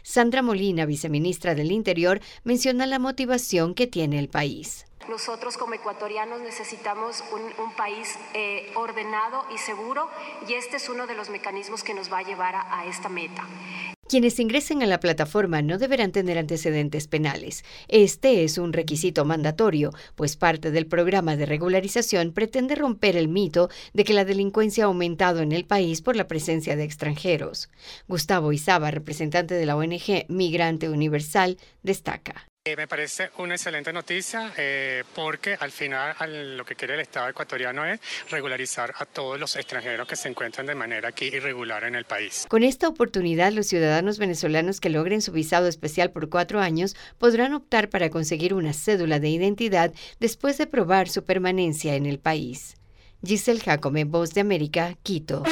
Sandra 0.03 0.42
Molina, 0.42 0.87
viceministra 0.87 1.55
del 1.55 1.73
Interior, 1.73 2.21
menciona 2.45 2.87
la 2.87 2.99
motivación 2.99 3.75
que 3.75 3.87
tiene 3.87 4.18
el 4.18 4.29
país. 4.29 4.87
Nosotros 5.09 5.57
como 5.57 5.75
ecuatorianos 5.75 6.41
necesitamos 6.41 7.25
un, 7.33 7.73
país 7.77 8.19
eh, 8.35 8.71
ordenado 8.77 9.45
y 9.53 9.59
seguro 9.59 10.09
y 10.49 10.55
este 10.55 10.77
es 10.77 10.88
uno 10.88 11.07
de 11.07 11.15
los 11.15 11.31
mecanismos 11.31 11.83
que 11.83 11.95
nos 11.95 12.12
va 12.12 12.19
a 12.19 12.23
llevar 12.23 12.55
a 12.55 12.85
esta 12.87 13.09
meta. 13.09 13.47
Quienes 14.12 14.38
ingresen 14.41 14.83
a 14.83 14.87
la 14.87 15.01
plataforma 15.01 15.62
no 15.62 15.79
deberán 15.79 16.12
tener 16.12 16.37
antecedentes 16.37 17.09
penales. 17.09 17.65
Este 17.88 18.45
es 18.45 18.59
un 18.59 18.75
requisito 18.75 19.25
mandatorio, 19.25 19.91
pues 20.17 20.37
parte 20.37 20.71
del 20.71 20.87
programa 20.87 21.35
de 21.35 21.47
regularización 21.47 22.33
pretende 22.33 22.75
romper 22.75 23.17
el 23.17 23.29
mito 23.29 23.71
de 23.95 24.05
que 24.05 24.12
la 24.12 24.27
delincuencia 24.27 24.85
ha 24.85 24.88
aumentado 24.88 25.41
en 25.41 25.53
el 25.53 25.65
país 25.65 26.03
por 26.03 26.15
la 26.15 26.29
presencia 26.29 26.77
de 26.77 26.85
extranjeros. 26.85 27.71
Gustavo 28.07 28.53
Izaba, 28.53 28.91
representante 28.91 29.55
de 29.55 29.65
la 29.65 29.77
ONG 29.77 30.27
Migrante 30.29 30.91
Universal, 30.91 31.57
destaca. 31.83 32.52
Eh, 32.64 32.77
me 32.77 32.87
parece 32.87 33.31
una 33.38 33.57
excelente 33.57 33.92
noticia 33.92 34.53
eh, 34.57 35.03
porque 35.16 35.57
al 35.59 35.72
final 35.72 36.57
lo 36.57 36.64
que 36.64 36.77
quiere 36.77 36.94
el 36.94 37.01
Estado 37.01 37.29
ecuatoriano 37.29 37.85
es 37.85 37.98
regularizar 38.31 38.94
a 39.01 39.05
todos 39.05 39.40
los 39.40 39.57
extranjeros 39.57 40.07
que 40.07 40.14
se 40.14 40.29
encuentran 40.29 40.66
de 40.66 40.77
manera 40.77 41.09
aquí 41.09 41.25
irregular 41.25 41.83
en 41.83 41.96
el 41.96 42.05
país. 42.05 42.46
Con 42.48 42.62
esta 42.62 42.87
oportunidad, 42.87 43.51
los 43.51 43.66
ciudadanos 43.66 44.20
venezolanos 44.20 44.79
que 44.79 44.90
logren 44.90 45.22
su 45.22 45.33
visado 45.33 45.66
especial 45.66 46.12
por 46.12 46.29
cuatro 46.29 46.61
años 46.61 46.94
podrán 47.18 47.53
optar 47.53 47.90
para 47.90 48.11
conseguir 48.11 48.55
una 48.55 48.75
cédula 48.75 49.18
de 49.18 49.31
identidad 49.31 49.92
después 50.20 50.57
de 50.57 50.68
probar 50.68 51.09
su 51.09 51.25
permanencia 51.25 51.96
en 51.96 52.07
el 52.07 52.20
país. 52.20 52.77
Giselle 53.27 53.59
Jacome, 53.59 54.05
Voz 54.05 54.35
de 54.35 54.40
América, 54.40 54.96
Quito. 55.03 55.42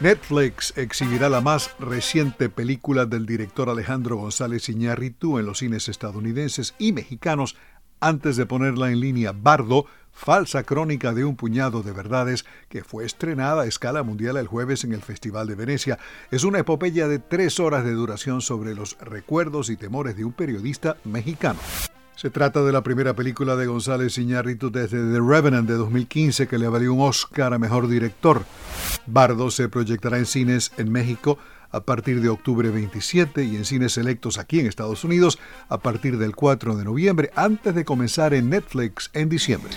Netflix 0.00 0.72
exhibirá 0.78 1.28
la 1.28 1.42
más 1.42 1.74
reciente 1.78 2.48
película 2.48 3.04
del 3.04 3.26
director 3.26 3.68
Alejandro 3.68 4.16
González 4.16 4.70
Iñárritu 4.70 5.38
en 5.38 5.44
los 5.44 5.58
cines 5.58 5.90
estadounidenses 5.90 6.74
y 6.78 6.94
mexicanos 6.94 7.54
antes 8.00 8.36
de 8.36 8.46
ponerla 8.46 8.90
en 8.90 9.00
línea 9.00 9.32
Bardo, 9.32 9.84
falsa 10.10 10.62
crónica 10.62 11.12
de 11.12 11.26
un 11.26 11.36
puñado 11.36 11.82
de 11.82 11.92
verdades 11.92 12.46
que 12.70 12.82
fue 12.82 13.04
estrenada 13.04 13.62
a 13.62 13.66
escala 13.66 14.02
mundial 14.02 14.38
el 14.38 14.46
jueves 14.46 14.84
en 14.84 14.94
el 14.94 15.02
Festival 15.02 15.46
de 15.46 15.54
Venecia. 15.54 15.98
Es 16.30 16.44
una 16.44 16.60
epopeya 16.60 17.06
de 17.06 17.18
tres 17.18 17.60
horas 17.60 17.84
de 17.84 17.92
duración 17.92 18.40
sobre 18.40 18.74
los 18.74 18.96
recuerdos 19.00 19.68
y 19.68 19.76
temores 19.76 20.16
de 20.16 20.24
un 20.24 20.32
periodista 20.32 20.96
mexicano. 21.04 21.60
Se 22.20 22.28
trata 22.28 22.62
de 22.62 22.70
la 22.70 22.82
primera 22.82 23.16
película 23.16 23.56
de 23.56 23.64
González 23.64 24.18
Iñárritu 24.18 24.70
desde 24.70 24.98
The 25.10 25.20
Revenant 25.26 25.66
de 25.66 25.72
2015 25.72 26.48
que 26.48 26.58
le 26.58 26.68
valió 26.68 26.92
un 26.92 27.00
Oscar 27.00 27.54
a 27.54 27.58
Mejor 27.58 27.88
Director. 27.88 28.44
Bardo 29.06 29.50
se 29.50 29.70
proyectará 29.70 30.18
en 30.18 30.26
cines 30.26 30.70
en 30.76 30.92
México 30.92 31.38
a 31.70 31.80
partir 31.80 32.20
de 32.20 32.28
octubre 32.28 32.68
27 32.68 33.42
y 33.44 33.56
en 33.56 33.64
cines 33.64 33.94
selectos 33.94 34.36
aquí 34.36 34.60
en 34.60 34.66
Estados 34.66 35.02
Unidos 35.02 35.38
a 35.70 35.78
partir 35.78 36.18
del 36.18 36.36
4 36.36 36.76
de 36.76 36.84
noviembre 36.84 37.30
antes 37.36 37.74
de 37.74 37.86
comenzar 37.86 38.34
en 38.34 38.50
Netflix 38.50 39.08
en 39.14 39.30
diciembre. 39.30 39.72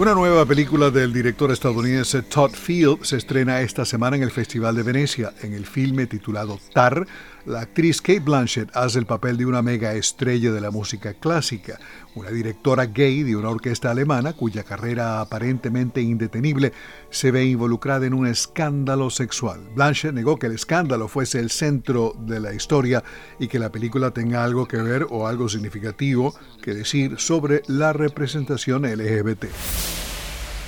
Una 0.00 0.14
nueva 0.14 0.46
película 0.46 0.90
del 0.90 1.12
director 1.12 1.50
estadounidense 1.52 2.22
Todd 2.22 2.54
Field 2.54 3.04
se 3.04 3.18
estrena 3.18 3.60
esta 3.60 3.84
semana 3.84 4.16
en 4.16 4.22
el 4.22 4.30
Festival 4.30 4.74
de 4.74 4.82
Venecia. 4.82 5.34
En 5.42 5.52
el 5.52 5.66
filme 5.66 6.06
titulado 6.06 6.58
Tar, 6.72 7.06
la 7.46 7.60
actriz 7.60 8.00
Kate 8.00 8.20
Blanchett 8.20 8.74
hace 8.74 8.98
el 8.98 9.06
papel 9.06 9.36
de 9.36 9.46
una 9.46 9.62
mega 9.62 9.94
estrella 9.94 10.52
de 10.52 10.60
la 10.60 10.70
música 10.70 11.14
clásica, 11.14 11.78
una 12.14 12.30
directora 12.30 12.86
gay 12.86 13.22
de 13.22 13.36
una 13.36 13.50
orquesta 13.50 13.90
alemana 13.90 14.32
cuya 14.32 14.64
carrera 14.64 15.20
aparentemente 15.20 16.00
indetenible 16.00 16.72
se 17.10 17.30
ve 17.30 17.44
involucrada 17.44 18.06
en 18.06 18.14
un 18.14 18.26
escándalo 18.26 19.10
sexual. 19.10 19.60
Blanchett 19.74 20.12
negó 20.12 20.38
que 20.38 20.46
el 20.46 20.52
escándalo 20.52 21.08
fuese 21.08 21.38
el 21.38 21.50
centro 21.50 22.14
de 22.18 22.40
la 22.40 22.54
historia 22.54 23.02
y 23.38 23.48
que 23.48 23.58
la 23.58 23.72
película 23.72 24.10
tenga 24.10 24.44
algo 24.44 24.66
que 24.66 24.78
ver 24.78 25.06
o 25.10 25.26
algo 25.26 25.48
significativo 25.48 26.34
que 26.62 26.74
decir 26.74 27.18
sobre 27.18 27.62
la 27.66 27.92
representación 27.92 28.82
LGBT. 28.82 30.09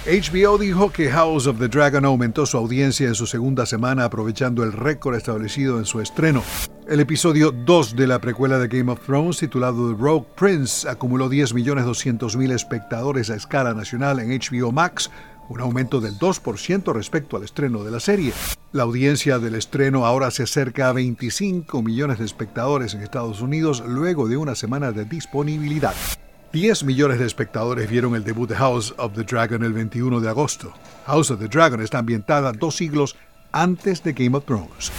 HBO 0.05 0.59
dijo 0.59 0.91
que 0.91 1.09
House 1.13 1.47
of 1.47 1.61
the 1.61 1.69
Dragon 1.69 2.05
aumentó 2.05 2.45
su 2.45 2.57
audiencia 2.57 3.07
en 3.07 3.15
su 3.15 3.25
segunda 3.29 3.67
semana 3.67 4.05
aprovechando 4.05 4.65
el 4.65 4.73
récord 4.73 5.15
establecido 5.15 5.79
en 5.79 5.85
su 5.85 6.01
estreno. 6.01 6.43
El 6.89 6.99
episodio 6.99 7.53
2 7.53 7.95
de 7.95 8.09
la 8.09 8.21
precuela 8.21 8.59
de 8.59 8.67
Game 8.67 8.91
of 8.91 8.99
Thrones, 9.07 9.39
titulado 9.39 9.95
The 9.95 10.03
Rogue 10.03 10.27
Prince, 10.35 10.89
acumuló 10.89 11.31
10.200.000 11.31 12.53
espectadores 12.53 13.31
a 13.31 13.37
escala 13.37 13.75
nacional 13.75 14.19
en 14.19 14.37
HBO 14.37 14.73
Max, 14.73 15.09
un 15.49 15.61
aumento 15.61 16.01
del 16.01 16.19
2% 16.19 16.93
respecto 16.93 17.37
al 17.37 17.45
estreno 17.45 17.85
de 17.85 17.93
la 17.93 18.01
serie. 18.01 18.33
La 18.73 18.83
audiencia 18.83 19.39
del 19.39 19.55
estreno 19.55 20.05
ahora 20.05 20.33
se 20.33 20.43
acerca 20.43 20.89
a 20.89 20.93
25 20.93 21.81
millones 21.81 22.19
de 22.19 22.25
espectadores 22.25 22.95
en 22.95 23.03
Estados 23.03 23.41
Unidos 23.41 23.85
luego 23.87 24.27
de 24.27 24.37
una 24.37 24.57
semana 24.57 24.91
de 24.91 25.05
disponibilidad. 25.05 25.95
10 26.53 26.85
millones 26.85 27.19
de 27.19 27.25
espectadores 27.25 27.89
vieron 27.89 28.15
el 28.15 28.25
debut 28.25 28.47
de 28.47 28.55
House 28.57 28.95
of 28.99 29.15
the 29.15 29.23
Dragon 29.23 29.65
el 29.65 29.73
21 29.73 30.21
de 30.21 30.29
agosto. 30.29 30.75
House 31.07 31.31
of 31.31 31.41
the 31.41 31.49
Dragon 31.49 31.81
está 31.81 31.99
ambientada 31.99 32.53
dos 32.53 32.77
siglos 32.77 33.17
antes 33.53 34.03
de 34.03 34.13
Game 34.13 34.37
of 34.37 34.45
Thrones. 34.45 34.93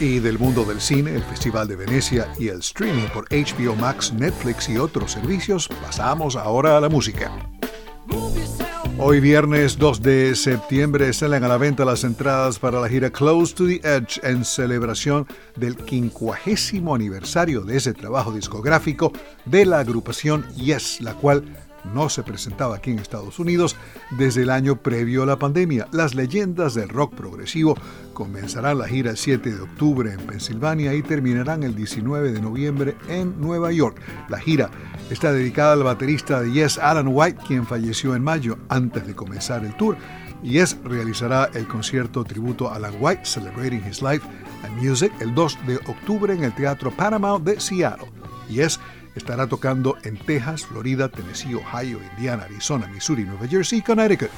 Y 0.00 0.20
del 0.20 0.38
mundo 0.38 0.64
del 0.64 0.80
cine, 0.80 1.14
el 1.14 1.22
Festival 1.22 1.68
de 1.68 1.76
Venecia 1.76 2.32
y 2.38 2.48
el 2.48 2.60
streaming 2.60 3.08
por 3.12 3.28
HBO 3.28 3.76
Max, 3.76 4.10
Netflix 4.14 4.70
y 4.70 4.78
otros 4.78 5.12
servicios, 5.12 5.68
pasamos 5.82 6.34
ahora 6.34 6.78
a 6.78 6.80
la 6.80 6.88
música. 6.88 7.30
Hoy 9.04 9.18
viernes 9.18 9.78
2 9.78 10.00
de 10.00 10.36
septiembre 10.36 11.12
salen 11.12 11.42
a 11.42 11.48
la 11.48 11.56
venta 11.58 11.84
las 11.84 12.04
entradas 12.04 12.60
para 12.60 12.80
la 12.80 12.88
gira 12.88 13.10
Close 13.10 13.52
to 13.52 13.66
the 13.66 13.80
Edge 13.82 14.20
en 14.22 14.44
celebración 14.44 15.26
del 15.56 15.76
quincuagésimo 15.76 16.94
aniversario 16.94 17.62
de 17.62 17.78
ese 17.78 17.94
trabajo 17.94 18.30
discográfico 18.30 19.12
de 19.44 19.66
la 19.66 19.80
agrupación 19.80 20.46
Yes, 20.54 21.00
la 21.00 21.14
cual 21.14 21.42
no 21.84 22.08
se 22.08 22.22
presentaba 22.22 22.76
aquí 22.76 22.90
en 22.90 22.98
Estados 22.98 23.38
Unidos 23.38 23.76
desde 24.10 24.42
el 24.42 24.50
año 24.50 24.76
previo 24.76 25.22
a 25.22 25.26
la 25.26 25.38
pandemia. 25.38 25.88
Las 25.92 26.14
leyendas 26.14 26.74
del 26.74 26.88
rock 26.88 27.14
progresivo 27.14 27.76
comenzarán 28.12 28.78
la 28.78 28.88
gira 28.88 29.10
el 29.10 29.16
7 29.16 29.50
de 29.50 29.60
octubre 29.60 30.12
en 30.12 30.20
Pensilvania 30.20 30.94
y 30.94 31.02
terminarán 31.02 31.62
el 31.62 31.74
19 31.74 32.32
de 32.32 32.40
noviembre 32.40 32.96
en 33.08 33.40
Nueva 33.40 33.72
York. 33.72 34.00
La 34.28 34.38
gira 34.38 34.70
está 35.10 35.32
dedicada 35.32 35.72
al 35.72 35.82
baterista 35.82 36.40
de 36.40 36.52
Yes, 36.52 36.78
Alan 36.78 37.08
White, 37.08 37.40
quien 37.46 37.66
falleció 37.66 38.14
en 38.14 38.22
mayo 38.22 38.58
antes 38.68 39.06
de 39.06 39.14
comenzar 39.14 39.64
el 39.64 39.76
tour. 39.76 39.96
Yes 40.42 40.76
realizará 40.82 41.50
el 41.54 41.68
concierto 41.68 42.24
tributo 42.24 42.68
a 42.68 42.76
Alan 42.76 42.94
White, 42.98 43.24
Celebrating 43.24 43.82
His 43.88 44.02
Life 44.02 44.26
and 44.64 44.82
Music, 44.82 45.12
el 45.20 45.34
2 45.34 45.58
de 45.66 45.76
octubre 45.86 46.34
en 46.34 46.44
el 46.44 46.54
Teatro 46.54 46.90
Paramount 46.90 47.44
de 47.44 47.60
Seattle. 47.60 48.08
Yes 48.48 48.80
estará 49.14 49.46
tocando 49.46 49.96
en 50.04 50.16
Texas, 50.16 50.66
Florida, 50.66 51.08
Tennessee, 51.08 51.54
Ohio, 51.54 52.00
Indiana, 52.16 52.44
Arizona, 52.44 52.86
Missouri, 52.88 53.24
Nueva 53.24 53.46
Jersey 53.46 53.78
y 53.78 53.82
Connecticut. 53.82 54.30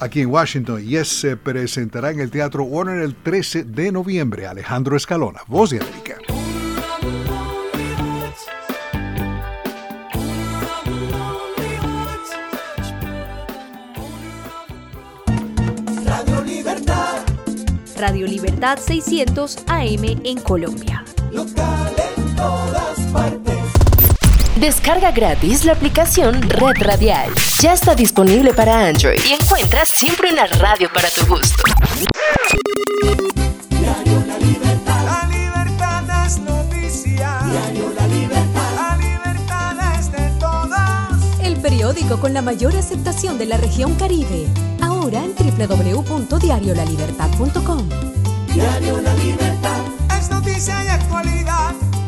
Aquí 0.00 0.20
en 0.20 0.28
Washington, 0.28 0.80
Yes 0.80 1.08
se 1.08 1.36
presentará 1.36 2.10
en 2.10 2.20
el 2.20 2.30
Teatro 2.30 2.62
Warner 2.62 3.00
el 3.00 3.16
13 3.16 3.64
de 3.64 3.90
noviembre. 3.90 4.46
Alejandro 4.46 4.96
Escalona, 4.96 5.40
Voz 5.48 5.70
de 5.70 5.80
América. 5.80 6.16
Radio 16.04 16.44
Libertad. 16.44 17.24
Radio 17.96 18.26
Libertad 18.28 18.78
600 18.78 19.58
AM 19.66 20.20
en 20.24 20.40
Colombia. 20.40 21.04
Local 21.32 21.94
en 22.16 22.36
todas 22.36 23.00
partes. 23.12 23.47
Descarga 24.60 25.10
gratis 25.12 25.64
la 25.64 25.72
aplicación 25.72 26.42
Red 26.42 26.78
Radial. 26.80 27.30
Ya 27.60 27.74
está 27.74 27.94
disponible 27.94 28.52
para 28.52 28.88
Android 28.88 29.20
y 29.24 29.34
encuentras 29.34 29.88
siempre 29.88 30.32
una 30.32 30.46
radio 30.46 30.90
para 30.92 31.08
tu 31.10 31.24
gusto. 31.26 31.62
Diario 33.70 34.24
La 34.26 34.36
Libertad. 34.38 35.04
La 35.04 35.28
libertad 35.28 36.26
es 36.26 36.40
noticia. 36.40 37.38
Diario 37.44 37.92
La 37.96 38.08
Libertad. 38.08 38.74
La 38.74 38.96
libertad 38.96 39.76
es 39.96 40.10
de 40.10 40.28
todos. 40.40 40.72
El 41.40 41.56
periódico 41.58 42.18
con 42.18 42.34
la 42.34 42.42
mayor 42.42 42.74
aceptación 42.74 43.38
de 43.38 43.46
la 43.46 43.58
región 43.58 43.94
Caribe. 43.94 44.48
Ahora 44.80 45.22
en 45.22 45.36
www.diariolalibertad.com. 45.36 47.88
Diario 48.52 49.00
La 49.02 49.14
Libertad. 49.14 49.82
Es 50.18 50.30
noticia 50.30 50.84
y 50.84 50.88
actualidad. 50.88 51.74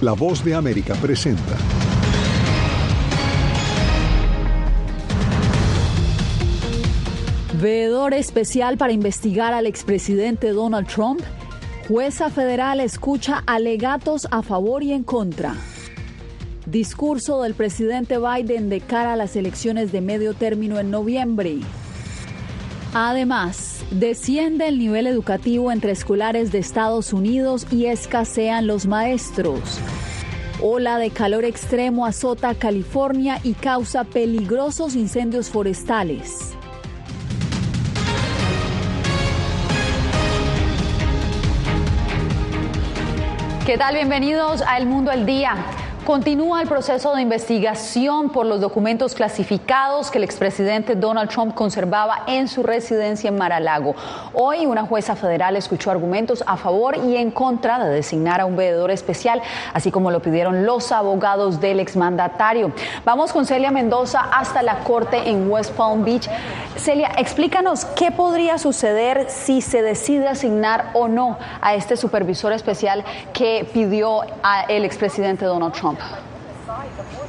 La 0.00 0.12
Voz 0.12 0.44
de 0.44 0.54
América 0.54 0.94
presenta. 0.94 1.56
Veedor 7.60 8.14
especial 8.14 8.78
para 8.78 8.92
investigar 8.92 9.52
al 9.52 9.66
expresidente 9.66 10.50
Donald 10.50 10.86
Trump. 10.86 11.20
Jueza 11.88 12.30
federal 12.30 12.78
escucha 12.78 13.42
alegatos 13.46 14.28
a 14.30 14.42
favor 14.42 14.84
y 14.84 14.92
en 14.92 15.02
contra. 15.02 15.56
Discurso 16.66 17.42
del 17.42 17.54
presidente 17.54 18.18
Biden 18.18 18.68
de 18.68 18.80
cara 18.80 19.14
a 19.14 19.16
las 19.16 19.34
elecciones 19.34 19.90
de 19.90 20.00
medio 20.00 20.32
término 20.34 20.78
en 20.78 20.92
noviembre. 20.92 21.58
Además, 23.00 23.84
desciende 23.92 24.66
el 24.66 24.76
nivel 24.76 25.06
educativo 25.06 25.70
entre 25.70 25.92
escolares 25.92 26.50
de 26.50 26.58
Estados 26.58 27.12
Unidos 27.12 27.64
y 27.70 27.86
escasean 27.86 28.66
los 28.66 28.86
maestros. 28.86 29.78
Ola 30.60 30.98
de 30.98 31.10
calor 31.10 31.44
extremo 31.44 32.06
azota 32.06 32.56
California 32.56 33.38
y 33.44 33.52
causa 33.52 34.02
peligrosos 34.02 34.96
incendios 34.96 35.48
forestales. 35.48 36.56
¿Qué 43.64 43.78
tal? 43.78 43.94
Bienvenidos 43.94 44.60
a 44.62 44.76
El 44.76 44.86
Mundo 44.86 45.12
al 45.12 45.24
Día. 45.24 45.54
Continúa 46.08 46.62
el 46.62 46.68
proceso 46.68 47.14
de 47.14 47.20
investigación 47.20 48.30
por 48.30 48.46
los 48.46 48.62
documentos 48.62 49.14
clasificados 49.14 50.10
que 50.10 50.16
el 50.16 50.24
expresidente 50.24 50.94
Donald 50.94 51.28
Trump 51.28 51.54
conservaba 51.54 52.22
en 52.26 52.48
su 52.48 52.62
residencia 52.62 53.28
en 53.28 53.36
Mar-a-Lago. 53.36 53.94
Hoy 54.32 54.64
una 54.64 54.84
jueza 54.84 55.16
federal 55.16 55.54
escuchó 55.54 55.90
argumentos 55.90 56.42
a 56.46 56.56
favor 56.56 56.96
y 56.96 57.18
en 57.18 57.30
contra 57.30 57.78
de 57.84 57.90
designar 57.90 58.40
a 58.40 58.46
un 58.46 58.56
veedor 58.56 58.90
especial, 58.90 59.42
así 59.74 59.90
como 59.90 60.10
lo 60.10 60.22
pidieron 60.22 60.64
los 60.64 60.92
abogados 60.92 61.60
del 61.60 61.78
exmandatario. 61.78 62.72
Vamos 63.04 63.30
con 63.30 63.44
Celia 63.44 63.70
Mendoza 63.70 64.30
hasta 64.32 64.62
la 64.62 64.78
corte 64.84 65.28
en 65.28 65.50
West 65.50 65.72
Palm 65.72 66.06
Beach. 66.06 66.26
Celia, 66.76 67.10
explícanos 67.18 67.84
qué 67.84 68.12
podría 68.12 68.56
suceder 68.56 69.26
si 69.28 69.60
se 69.60 69.82
decide 69.82 70.28
asignar 70.28 70.90
o 70.94 71.06
no 71.06 71.36
a 71.60 71.74
este 71.74 71.98
supervisor 71.98 72.54
especial 72.54 73.04
que 73.34 73.68
pidió 73.74 74.22
el 74.68 74.86
expresidente 74.86 75.44
Donald 75.44 75.74
Trump. 75.74 75.97
up. 76.00 77.27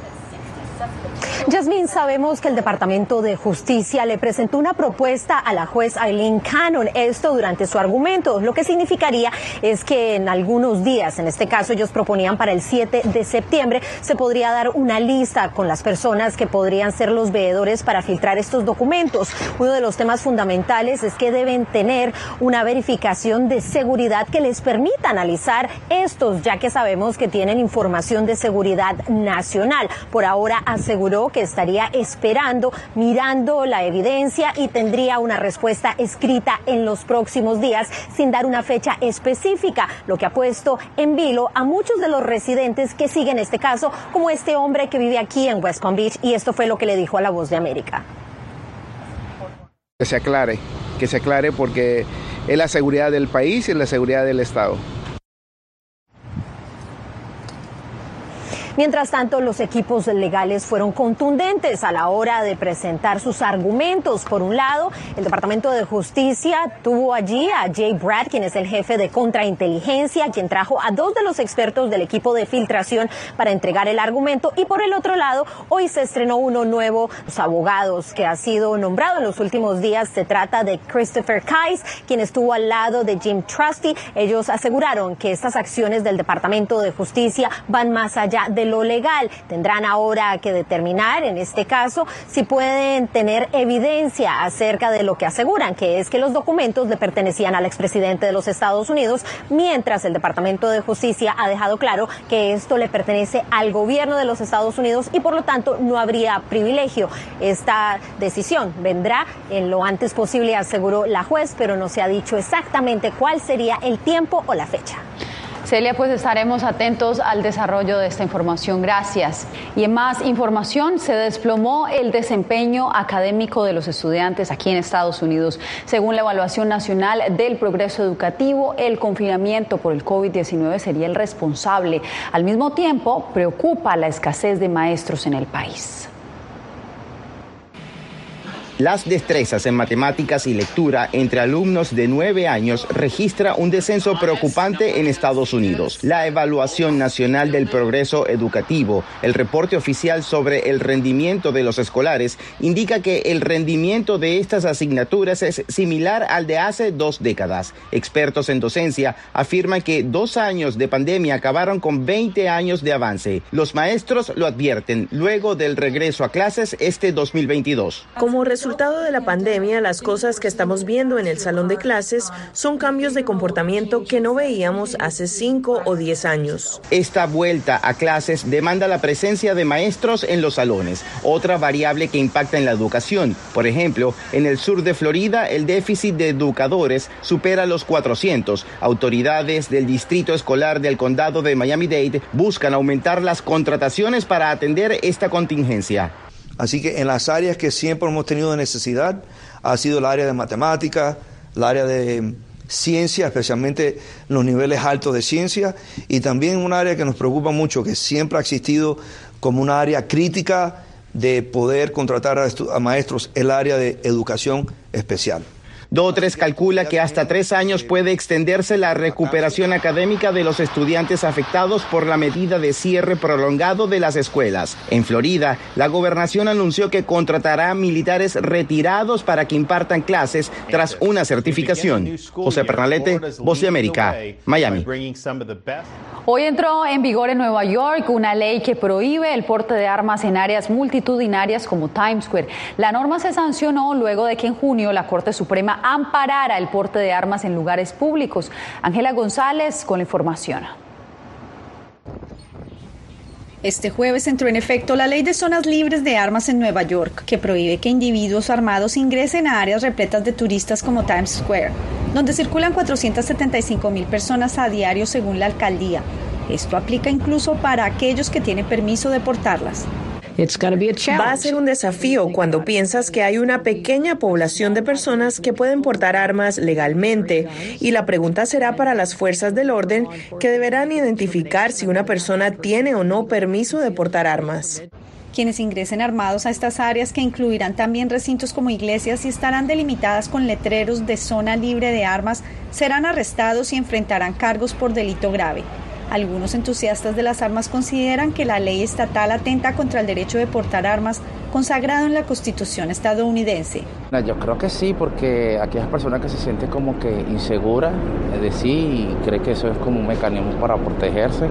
Jasmine, 1.50 1.88
sabemos 1.88 2.40
que 2.40 2.48
el 2.48 2.54
Departamento 2.54 3.22
de 3.22 3.36
Justicia 3.36 4.06
le 4.06 4.18
presentó 4.18 4.58
una 4.58 4.74
propuesta 4.74 5.38
a 5.38 5.52
la 5.52 5.66
juez 5.66 5.96
Eileen 5.96 6.40
Cannon, 6.40 6.88
esto 6.94 7.32
durante 7.32 7.66
su 7.66 7.78
argumento. 7.78 8.40
Lo 8.40 8.54
que 8.54 8.64
significaría 8.64 9.32
es 9.62 9.84
que 9.84 10.16
en 10.16 10.28
algunos 10.28 10.84
días, 10.84 11.18
en 11.18 11.26
este 11.26 11.46
caso 11.46 11.72
ellos 11.72 11.90
proponían 11.90 12.36
para 12.36 12.52
el 12.52 12.62
7 12.62 13.02
de 13.04 13.24
septiembre, 13.24 13.80
se 14.00 14.16
podría 14.16 14.52
dar 14.52 14.70
una 14.70 15.00
lista 15.00 15.50
con 15.50 15.68
las 15.68 15.82
personas 15.82 16.36
que 16.36 16.46
podrían 16.46 16.92
ser 16.92 17.10
los 17.10 17.32
veedores 17.32 17.82
para 17.82 18.02
filtrar 18.02 18.38
estos 18.38 18.64
documentos. 18.64 19.30
Uno 19.58 19.72
de 19.72 19.80
los 19.80 19.96
temas 19.96 20.20
fundamentales 20.22 21.02
es 21.02 21.14
que 21.14 21.32
deben 21.32 21.66
tener 21.66 22.12
una 22.40 22.64
verificación 22.64 23.48
de 23.48 23.60
seguridad 23.60 24.26
que 24.28 24.40
les 24.40 24.60
permita 24.60 25.10
analizar 25.10 25.68
estos, 25.88 26.42
ya 26.42 26.58
que 26.58 26.70
sabemos 26.70 27.18
que 27.18 27.28
tienen 27.28 27.58
información 27.58 28.26
de 28.26 28.36
seguridad 28.36 28.96
nacional. 29.08 29.88
Por 30.10 30.24
ahora 30.24 30.62
aseguró 30.64 31.19
que 31.28 31.42
estaría 31.42 31.90
esperando, 31.92 32.72
mirando 32.94 33.66
la 33.66 33.84
evidencia 33.84 34.52
y 34.56 34.68
tendría 34.68 35.18
una 35.18 35.36
respuesta 35.36 35.94
escrita 35.98 36.60
en 36.66 36.84
los 36.84 37.04
próximos 37.04 37.60
días 37.60 37.88
sin 38.14 38.30
dar 38.30 38.46
una 38.46 38.62
fecha 38.62 38.96
específica, 39.00 39.88
lo 40.06 40.16
que 40.16 40.26
ha 40.26 40.30
puesto 40.30 40.78
en 40.96 41.16
vilo 41.16 41.50
a 41.54 41.64
muchos 41.64 42.00
de 42.00 42.08
los 42.08 42.22
residentes 42.22 42.94
que 42.94 43.08
siguen 43.08 43.38
este 43.38 43.58
caso, 43.58 43.92
como 44.12 44.30
este 44.30 44.56
hombre 44.56 44.88
que 44.88 44.98
vive 44.98 45.18
aquí 45.18 45.48
en 45.48 45.62
West 45.62 45.82
Palm 45.82 45.96
Beach 45.96 46.18
y 46.22 46.34
esto 46.34 46.52
fue 46.52 46.66
lo 46.66 46.78
que 46.78 46.86
le 46.86 46.96
dijo 46.96 47.18
a 47.18 47.20
La 47.20 47.30
Voz 47.30 47.50
de 47.50 47.56
América. 47.56 48.04
Que 49.98 50.06
se 50.06 50.16
aclare, 50.16 50.58
que 50.98 51.06
se 51.06 51.18
aclare 51.18 51.52
porque 51.52 52.06
es 52.48 52.56
la 52.56 52.68
seguridad 52.68 53.10
del 53.10 53.28
país 53.28 53.68
y 53.68 53.74
la 53.74 53.86
seguridad 53.86 54.24
del 54.24 54.40
Estado. 54.40 54.76
Mientras 58.76 59.10
tanto, 59.10 59.40
los 59.40 59.58
equipos 59.58 60.06
legales 60.06 60.64
fueron 60.64 60.92
contundentes 60.92 61.82
a 61.82 61.90
la 61.90 62.08
hora 62.08 62.42
de 62.42 62.56
presentar 62.56 63.18
sus 63.18 63.42
argumentos. 63.42 64.24
Por 64.24 64.42
un 64.42 64.56
lado, 64.56 64.92
el 65.16 65.24
Departamento 65.24 65.72
de 65.72 65.84
Justicia 65.84 66.72
tuvo 66.82 67.12
allí 67.12 67.48
a 67.50 67.70
Jay 67.74 67.94
Brad, 67.94 68.28
quien 68.28 68.44
es 68.44 68.54
el 68.54 68.66
jefe 68.66 68.96
de 68.96 69.08
contrainteligencia, 69.08 70.30
quien 70.30 70.48
trajo 70.48 70.80
a 70.80 70.92
dos 70.92 71.14
de 71.14 71.22
los 71.22 71.40
expertos 71.40 71.90
del 71.90 72.02
equipo 72.02 72.32
de 72.32 72.46
filtración 72.46 73.10
para 73.36 73.50
entregar 73.50 73.88
el 73.88 73.98
argumento. 73.98 74.52
Y 74.56 74.64
por 74.66 74.82
el 74.82 74.92
otro 74.92 75.16
lado, 75.16 75.46
hoy 75.68 75.88
se 75.88 76.02
estrenó 76.02 76.36
uno 76.36 76.64
nuevo, 76.64 77.10
los 77.26 77.38
abogados 77.40 78.14
que 78.14 78.24
ha 78.24 78.36
sido 78.36 78.78
nombrado 78.78 79.18
en 79.18 79.24
los 79.24 79.40
últimos 79.40 79.80
días. 79.80 80.08
Se 80.14 80.24
trata 80.24 80.62
de 80.62 80.78
Christopher 80.78 81.42
Kais, 81.42 81.82
quien 82.06 82.20
estuvo 82.20 82.52
al 82.52 82.68
lado 82.68 83.02
de 83.02 83.18
Jim 83.18 83.42
Trusty. 83.42 83.96
Ellos 84.14 84.48
aseguraron 84.48 85.16
que 85.16 85.32
estas 85.32 85.56
acciones 85.56 86.04
del 86.04 86.16
Departamento 86.16 86.80
de 86.80 86.92
Justicia 86.92 87.50
van 87.66 87.90
más 87.90 88.16
allá 88.16 88.46
de 88.48 88.59
de 88.60 88.66
lo 88.66 88.84
legal. 88.84 89.30
Tendrán 89.48 89.84
ahora 89.84 90.36
que 90.38 90.52
determinar, 90.52 91.24
en 91.24 91.38
este 91.38 91.64
caso, 91.64 92.06
si 92.28 92.42
pueden 92.42 93.08
tener 93.08 93.48
evidencia 93.52 94.42
acerca 94.42 94.90
de 94.90 95.02
lo 95.02 95.16
que 95.16 95.24
aseguran, 95.24 95.74
que 95.74 95.98
es 95.98 96.10
que 96.10 96.18
los 96.18 96.32
documentos 96.32 96.88
le 96.88 96.96
pertenecían 96.96 97.54
al 97.54 97.64
expresidente 97.64 98.26
de 98.26 98.32
los 98.32 98.48
Estados 98.48 98.90
Unidos, 98.90 99.24
mientras 99.48 100.04
el 100.04 100.12
Departamento 100.12 100.68
de 100.68 100.80
Justicia 100.80 101.34
ha 101.38 101.48
dejado 101.48 101.78
claro 101.78 102.08
que 102.28 102.52
esto 102.52 102.76
le 102.76 102.88
pertenece 102.88 103.42
al 103.50 103.72
gobierno 103.72 104.16
de 104.16 104.26
los 104.26 104.40
Estados 104.40 104.76
Unidos 104.76 105.08
y 105.12 105.20
por 105.20 105.34
lo 105.34 105.42
tanto 105.42 105.78
no 105.80 105.98
habría 105.98 106.42
privilegio. 106.50 107.08
Esta 107.40 107.98
decisión 108.18 108.74
vendrá 108.82 109.26
en 109.50 109.70
lo 109.70 109.84
antes 109.84 110.12
posible, 110.12 110.54
aseguró 110.54 111.06
la 111.06 111.24
juez, 111.24 111.54
pero 111.56 111.76
no 111.76 111.88
se 111.88 112.02
ha 112.02 112.08
dicho 112.08 112.36
exactamente 112.36 113.10
cuál 113.10 113.40
sería 113.40 113.78
el 113.82 113.98
tiempo 113.98 114.44
o 114.46 114.54
la 114.54 114.66
fecha. 114.66 114.98
Celia, 115.70 115.94
pues 115.94 116.10
estaremos 116.10 116.64
atentos 116.64 117.20
al 117.20 117.44
desarrollo 117.44 117.96
de 117.98 118.08
esta 118.08 118.24
información. 118.24 118.82
Gracias. 118.82 119.46
Y 119.76 119.84
en 119.84 119.94
más 119.94 120.20
información, 120.20 120.98
se 120.98 121.14
desplomó 121.14 121.86
el 121.86 122.10
desempeño 122.10 122.90
académico 122.92 123.62
de 123.62 123.72
los 123.72 123.86
estudiantes 123.86 124.50
aquí 124.50 124.70
en 124.70 124.78
Estados 124.78 125.22
Unidos. 125.22 125.60
Según 125.84 126.16
la 126.16 126.22
evaluación 126.22 126.68
nacional 126.68 127.22
del 127.36 127.56
progreso 127.56 128.02
educativo, 128.02 128.74
el 128.78 128.98
confinamiento 128.98 129.76
por 129.76 129.92
el 129.92 130.04
COVID-19 130.04 130.76
sería 130.80 131.06
el 131.06 131.14
responsable. 131.14 132.02
Al 132.32 132.42
mismo 132.42 132.72
tiempo, 132.72 133.30
preocupa 133.32 133.96
la 133.96 134.08
escasez 134.08 134.58
de 134.58 134.68
maestros 134.68 135.24
en 135.28 135.34
el 135.34 135.46
país. 135.46 136.09
Las 138.80 139.06
destrezas 139.06 139.66
en 139.66 139.74
matemáticas 139.74 140.46
y 140.46 140.54
lectura 140.54 141.10
entre 141.12 141.40
alumnos 141.40 141.94
de 141.94 142.08
nueve 142.08 142.48
años 142.48 142.86
registra 142.88 143.54
un 143.54 143.68
descenso 143.70 144.18
preocupante 144.18 144.98
en 144.98 145.06
Estados 145.06 145.52
Unidos. 145.52 145.98
La 146.00 146.26
evaluación 146.26 146.96
nacional 146.96 147.52
del 147.52 147.68
progreso 147.68 148.26
educativo, 148.26 149.04
el 149.20 149.34
reporte 149.34 149.76
oficial 149.76 150.22
sobre 150.22 150.70
el 150.70 150.80
rendimiento 150.80 151.52
de 151.52 151.62
los 151.62 151.78
escolares, 151.78 152.38
indica 152.58 153.02
que 153.02 153.18
el 153.26 153.42
rendimiento 153.42 154.16
de 154.16 154.38
estas 154.38 154.64
asignaturas 154.64 155.42
es 155.42 155.62
similar 155.68 156.24
al 156.30 156.46
de 156.46 156.56
hace 156.56 156.90
dos 156.90 157.22
décadas. 157.22 157.74
Expertos 157.92 158.48
en 158.48 158.60
docencia 158.60 159.14
afirman 159.34 159.82
que 159.82 160.04
dos 160.04 160.38
años 160.38 160.78
de 160.78 160.88
pandemia 160.88 161.34
acabaron 161.34 161.80
con 161.80 162.06
20 162.06 162.48
años 162.48 162.80
de 162.82 162.94
avance. 162.94 163.42
Los 163.50 163.74
maestros 163.74 164.32
lo 164.36 164.46
advierten 164.46 165.06
luego 165.10 165.54
del 165.54 165.76
regreso 165.76 166.24
a 166.24 166.30
clases 166.30 166.78
este 166.80 167.12
2022. 167.12 168.06
Como 168.16 168.42
de 168.76 169.10
la 169.10 169.22
pandemia, 169.22 169.80
las 169.80 170.00
cosas 170.00 170.38
que 170.38 170.46
estamos 170.46 170.84
viendo 170.84 171.18
en 171.18 171.26
el 171.26 171.38
salón 171.38 171.66
de 171.66 171.76
clases 171.76 172.30
son 172.52 172.78
cambios 172.78 173.14
de 173.14 173.24
comportamiento 173.24 174.04
que 174.04 174.20
no 174.20 174.34
veíamos 174.34 174.96
hace 175.00 175.26
5 175.26 175.82
o 175.84 175.96
10 175.96 176.24
años. 176.24 176.80
Esta 176.90 177.26
vuelta 177.26 177.80
a 177.82 177.94
clases 177.94 178.48
demanda 178.48 178.86
la 178.86 179.00
presencia 179.00 179.54
de 179.54 179.64
maestros 179.64 180.24
en 180.24 180.40
los 180.40 180.54
salones, 180.54 181.04
otra 181.24 181.58
variable 181.58 182.08
que 182.08 182.18
impacta 182.18 182.58
en 182.58 182.64
la 182.64 182.70
educación. 182.70 183.34
Por 183.52 183.66
ejemplo, 183.66 184.14
en 184.32 184.46
el 184.46 184.56
sur 184.56 184.84
de 184.84 184.94
Florida, 184.94 185.48
el 185.48 185.66
déficit 185.66 186.14
de 186.14 186.28
educadores 186.28 187.10
supera 187.22 187.66
los 187.66 187.84
400. 187.84 188.64
Autoridades 188.80 189.68
del 189.68 189.86
Distrito 189.86 190.32
Escolar 190.32 190.80
del 190.80 190.96
Condado 190.96 191.42
de 191.42 191.56
Miami-Dade 191.56 192.22
buscan 192.32 192.72
aumentar 192.72 193.20
las 193.22 193.42
contrataciones 193.42 194.24
para 194.24 194.50
atender 194.50 195.00
esta 195.02 195.28
contingencia. 195.28 196.12
Así 196.60 196.82
que 196.82 197.00
en 197.00 197.06
las 197.06 197.30
áreas 197.30 197.56
que 197.56 197.70
siempre 197.70 198.06
hemos 198.06 198.26
tenido 198.26 198.54
necesidad, 198.54 199.24
ha 199.62 199.76
sido 199.78 199.98
el 199.98 200.04
área 200.04 200.26
de 200.26 200.34
matemática, 200.34 201.16
el 201.56 201.64
área 201.64 201.86
de 201.86 202.34
ciencia, 202.68 203.28
especialmente 203.28 203.98
los 204.28 204.44
niveles 204.44 204.80
altos 204.80 205.14
de 205.14 205.22
ciencia, 205.22 205.74
y 206.06 206.20
también 206.20 206.58
un 206.58 206.74
área 206.74 206.96
que 206.96 207.06
nos 207.06 207.16
preocupa 207.16 207.50
mucho, 207.50 207.82
que 207.82 207.94
siempre 207.96 208.36
ha 208.36 208.42
existido 208.42 208.98
como 209.40 209.62
una 209.62 209.80
área 209.80 210.06
crítica 210.06 210.84
de 211.14 211.42
poder 211.42 211.92
contratar 211.92 212.38
a, 212.38 212.48
a 212.74 212.78
maestros, 212.78 213.30
el 213.34 213.50
área 213.50 213.78
de 213.78 213.98
educación 214.02 214.70
especial. 214.92 215.42
Dotres 215.92 216.36
calcula 216.36 216.84
que 216.84 217.00
hasta 217.00 217.26
tres 217.26 217.52
años 217.52 217.82
puede 217.82 218.12
extenderse 218.12 218.78
la 218.78 218.94
recuperación 218.94 219.72
académica 219.72 220.30
de 220.30 220.44
los 220.44 220.60
estudiantes 220.60 221.24
afectados 221.24 221.82
por 221.82 222.06
la 222.06 222.16
medida 222.16 222.60
de 222.60 222.72
cierre 222.72 223.16
prolongado 223.16 223.88
de 223.88 223.98
las 223.98 224.14
escuelas. 224.14 224.76
En 224.90 225.04
Florida, 225.04 225.58
la 225.74 225.88
gobernación 225.88 226.46
anunció 226.46 226.90
que 226.90 227.02
contratará 227.02 227.74
militares 227.74 228.36
retirados 228.36 229.24
para 229.24 229.48
que 229.48 229.56
impartan 229.56 230.02
clases 230.02 230.52
tras 230.68 230.96
una 231.00 231.24
certificación. 231.24 232.16
José 232.34 232.64
Pernalete, 232.64 233.20
Voz 233.40 233.60
de 233.60 233.66
América, 233.66 234.16
Miami. 234.44 234.86
Hoy 236.26 236.42
entró 236.44 236.86
en 236.86 237.02
vigor 237.02 237.30
en 237.30 237.38
Nueva 237.38 237.64
York 237.64 238.08
una 238.10 238.36
ley 238.36 238.60
que 238.60 238.76
prohíbe 238.76 239.34
el 239.34 239.42
porte 239.42 239.74
de 239.74 239.88
armas 239.88 240.22
en 240.22 240.36
áreas 240.36 240.70
multitudinarias 240.70 241.66
como 241.66 241.88
Times 241.88 242.26
Square. 242.26 242.46
La 242.76 242.92
norma 242.92 243.18
se 243.18 243.32
sancionó 243.32 243.94
luego 243.94 244.26
de 244.26 244.36
que 244.36 244.46
en 244.46 244.54
junio 244.54 244.92
la 244.92 245.08
Corte 245.08 245.32
Suprema 245.32 245.79
amparara 245.82 246.58
el 246.58 246.68
porte 246.68 246.98
de 246.98 247.12
armas 247.12 247.44
en 247.44 247.54
lugares 247.54 247.92
públicos. 247.92 248.50
Ángela 248.82 249.12
González 249.12 249.84
con 249.84 249.98
la 249.98 250.04
información. 250.04 250.64
Este 253.62 253.90
jueves 253.90 254.26
entró 254.26 254.48
en 254.48 254.56
efecto 254.56 254.96
la 254.96 255.06
ley 255.06 255.22
de 255.22 255.34
zonas 255.34 255.66
libres 255.66 256.02
de 256.02 256.16
armas 256.16 256.48
en 256.48 256.58
Nueva 256.58 256.82
York, 256.82 257.24
que 257.26 257.36
prohíbe 257.36 257.76
que 257.76 257.90
individuos 257.90 258.48
armados 258.48 258.96
ingresen 258.96 259.46
a 259.46 259.60
áreas 259.60 259.82
repletas 259.82 260.24
de 260.24 260.32
turistas 260.32 260.82
como 260.82 261.04
Times 261.04 261.42
Square, 261.42 261.72
donde 262.14 262.32
circulan 262.32 262.72
475 262.72 263.90
mil 263.90 264.06
personas 264.06 264.56
a 264.56 264.70
diario 264.70 265.04
según 265.04 265.38
la 265.38 265.44
alcaldía. 265.44 266.00
Esto 266.48 266.78
aplica 266.78 267.10
incluso 267.10 267.52
para 267.56 267.84
aquellos 267.84 268.30
que 268.30 268.40
tienen 268.40 268.64
permiso 268.64 269.10
de 269.10 269.20
portarlas. 269.20 269.84
Va 271.18 271.32
a 271.32 271.36
ser 271.36 271.54
un 271.54 271.66
desafío 271.66 272.32
cuando 272.32 272.64
piensas 272.64 273.10
que 273.10 273.22
hay 273.22 273.38
una 273.38 273.62
pequeña 273.62 274.18
población 274.18 274.74
de 274.74 274.82
personas 274.82 275.40
que 275.40 275.52
pueden 275.52 275.82
portar 275.82 276.16
armas 276.16 276.58
legalmente 276.58 277.48
y 277.80 277.90
la 277.90 278.06
pregunta 278.06 278.46
será 278.46 278.76
para 278.76 278.94
las 278.94 279.14
fuerzas 279.14 279.54
del 279.54 279.70
orden 279.70 280.06
que 280.38 280.50
deberán 280.50 280.92
identificar 280.92 281.72
si 281.72 281.86
una 281.86 282.04
persona 282.04 282.52
tiene 282.52 282.94
o 282.94 283.04
no 283.04 283.26
permiso 283.26 283.78
de 283.78 283.90
portar 283.90 284.26
armas. 284.26 284.82
Quienes 285.34 285.60
ingresen 285.60 286.02
armados 286.02 286.44
a 286.44 286.50
estas 286.50 286.80
áreas, 286.80 287.12
que 287.12 287.20
incluirán 287.20 287.76
también 287.76 288.10
recintos 288.10 288.52
como 288.52 288.70
iglesias 288.70 289.24
y 289.24 289.28
estarán 289.28 289.68
delimitadas 289.68 290.28
con 290.28 290.46
letreros 290.46 291.06
de 291.06 291.16
zona 291.16 291.56
libre 291.56 291.92
de 291.92 292.04
armas, 292.04 292.42
serán 292.72 293.06
arrestados 293.06 293.72
y 293.72 293.76
enfrentarán 293.76 294.32
cargos 294.32 294.74
por 294.74 294.92
delito 294.92 295.30
grave. 295.30 295.62
Algunos 296.10 296.54
entusiastas 296.54 297.14
de 297.14 297.22
las 297.22 297.40
armas 297.40 297.68
consideran 297.68 298.32
que 298.32 298.44
la 298.44 298.58
ley 298.58 298.82
estatal 298.82 299.30
atenta 299.30 299.74
contra 299.74 300.00
el 300.00 300.08
derecho 300.08 300.38
de 300.38 300.48
portar 300.48 300.84
armas 300.84 301.20
consagrado 301.52 302.06
en 302.06 302.14
la 302.14 302.24
Constitución 302.24 302.90
estadounidense. 302.90 303.84
Yo 304.26 304.36
creo 304.40 304.58
que 304.58 304.68
sí, 304.70 304.92
porque 304.92 305.60
aquellas 305.62 305.86
personas 305.86 306.20
que 306.20 306.28
se 306.28 306.36
sienten 306.36 306.68
como 306.68 306.98
que 306.98 307.08
inseguras 307.30 307.92
de 308.40 308.50
sí 308.50 308.70
y 308.70 309.16
cree 309.24 309.40
que 309.40 309.52
eso 309.52 309.68
es 309.68 309.78
como 309.78 310.00
un 310.00 310.08
mecanismo 310.08 310.52
para 310.60 310.76
protegerse. 310.76 311.48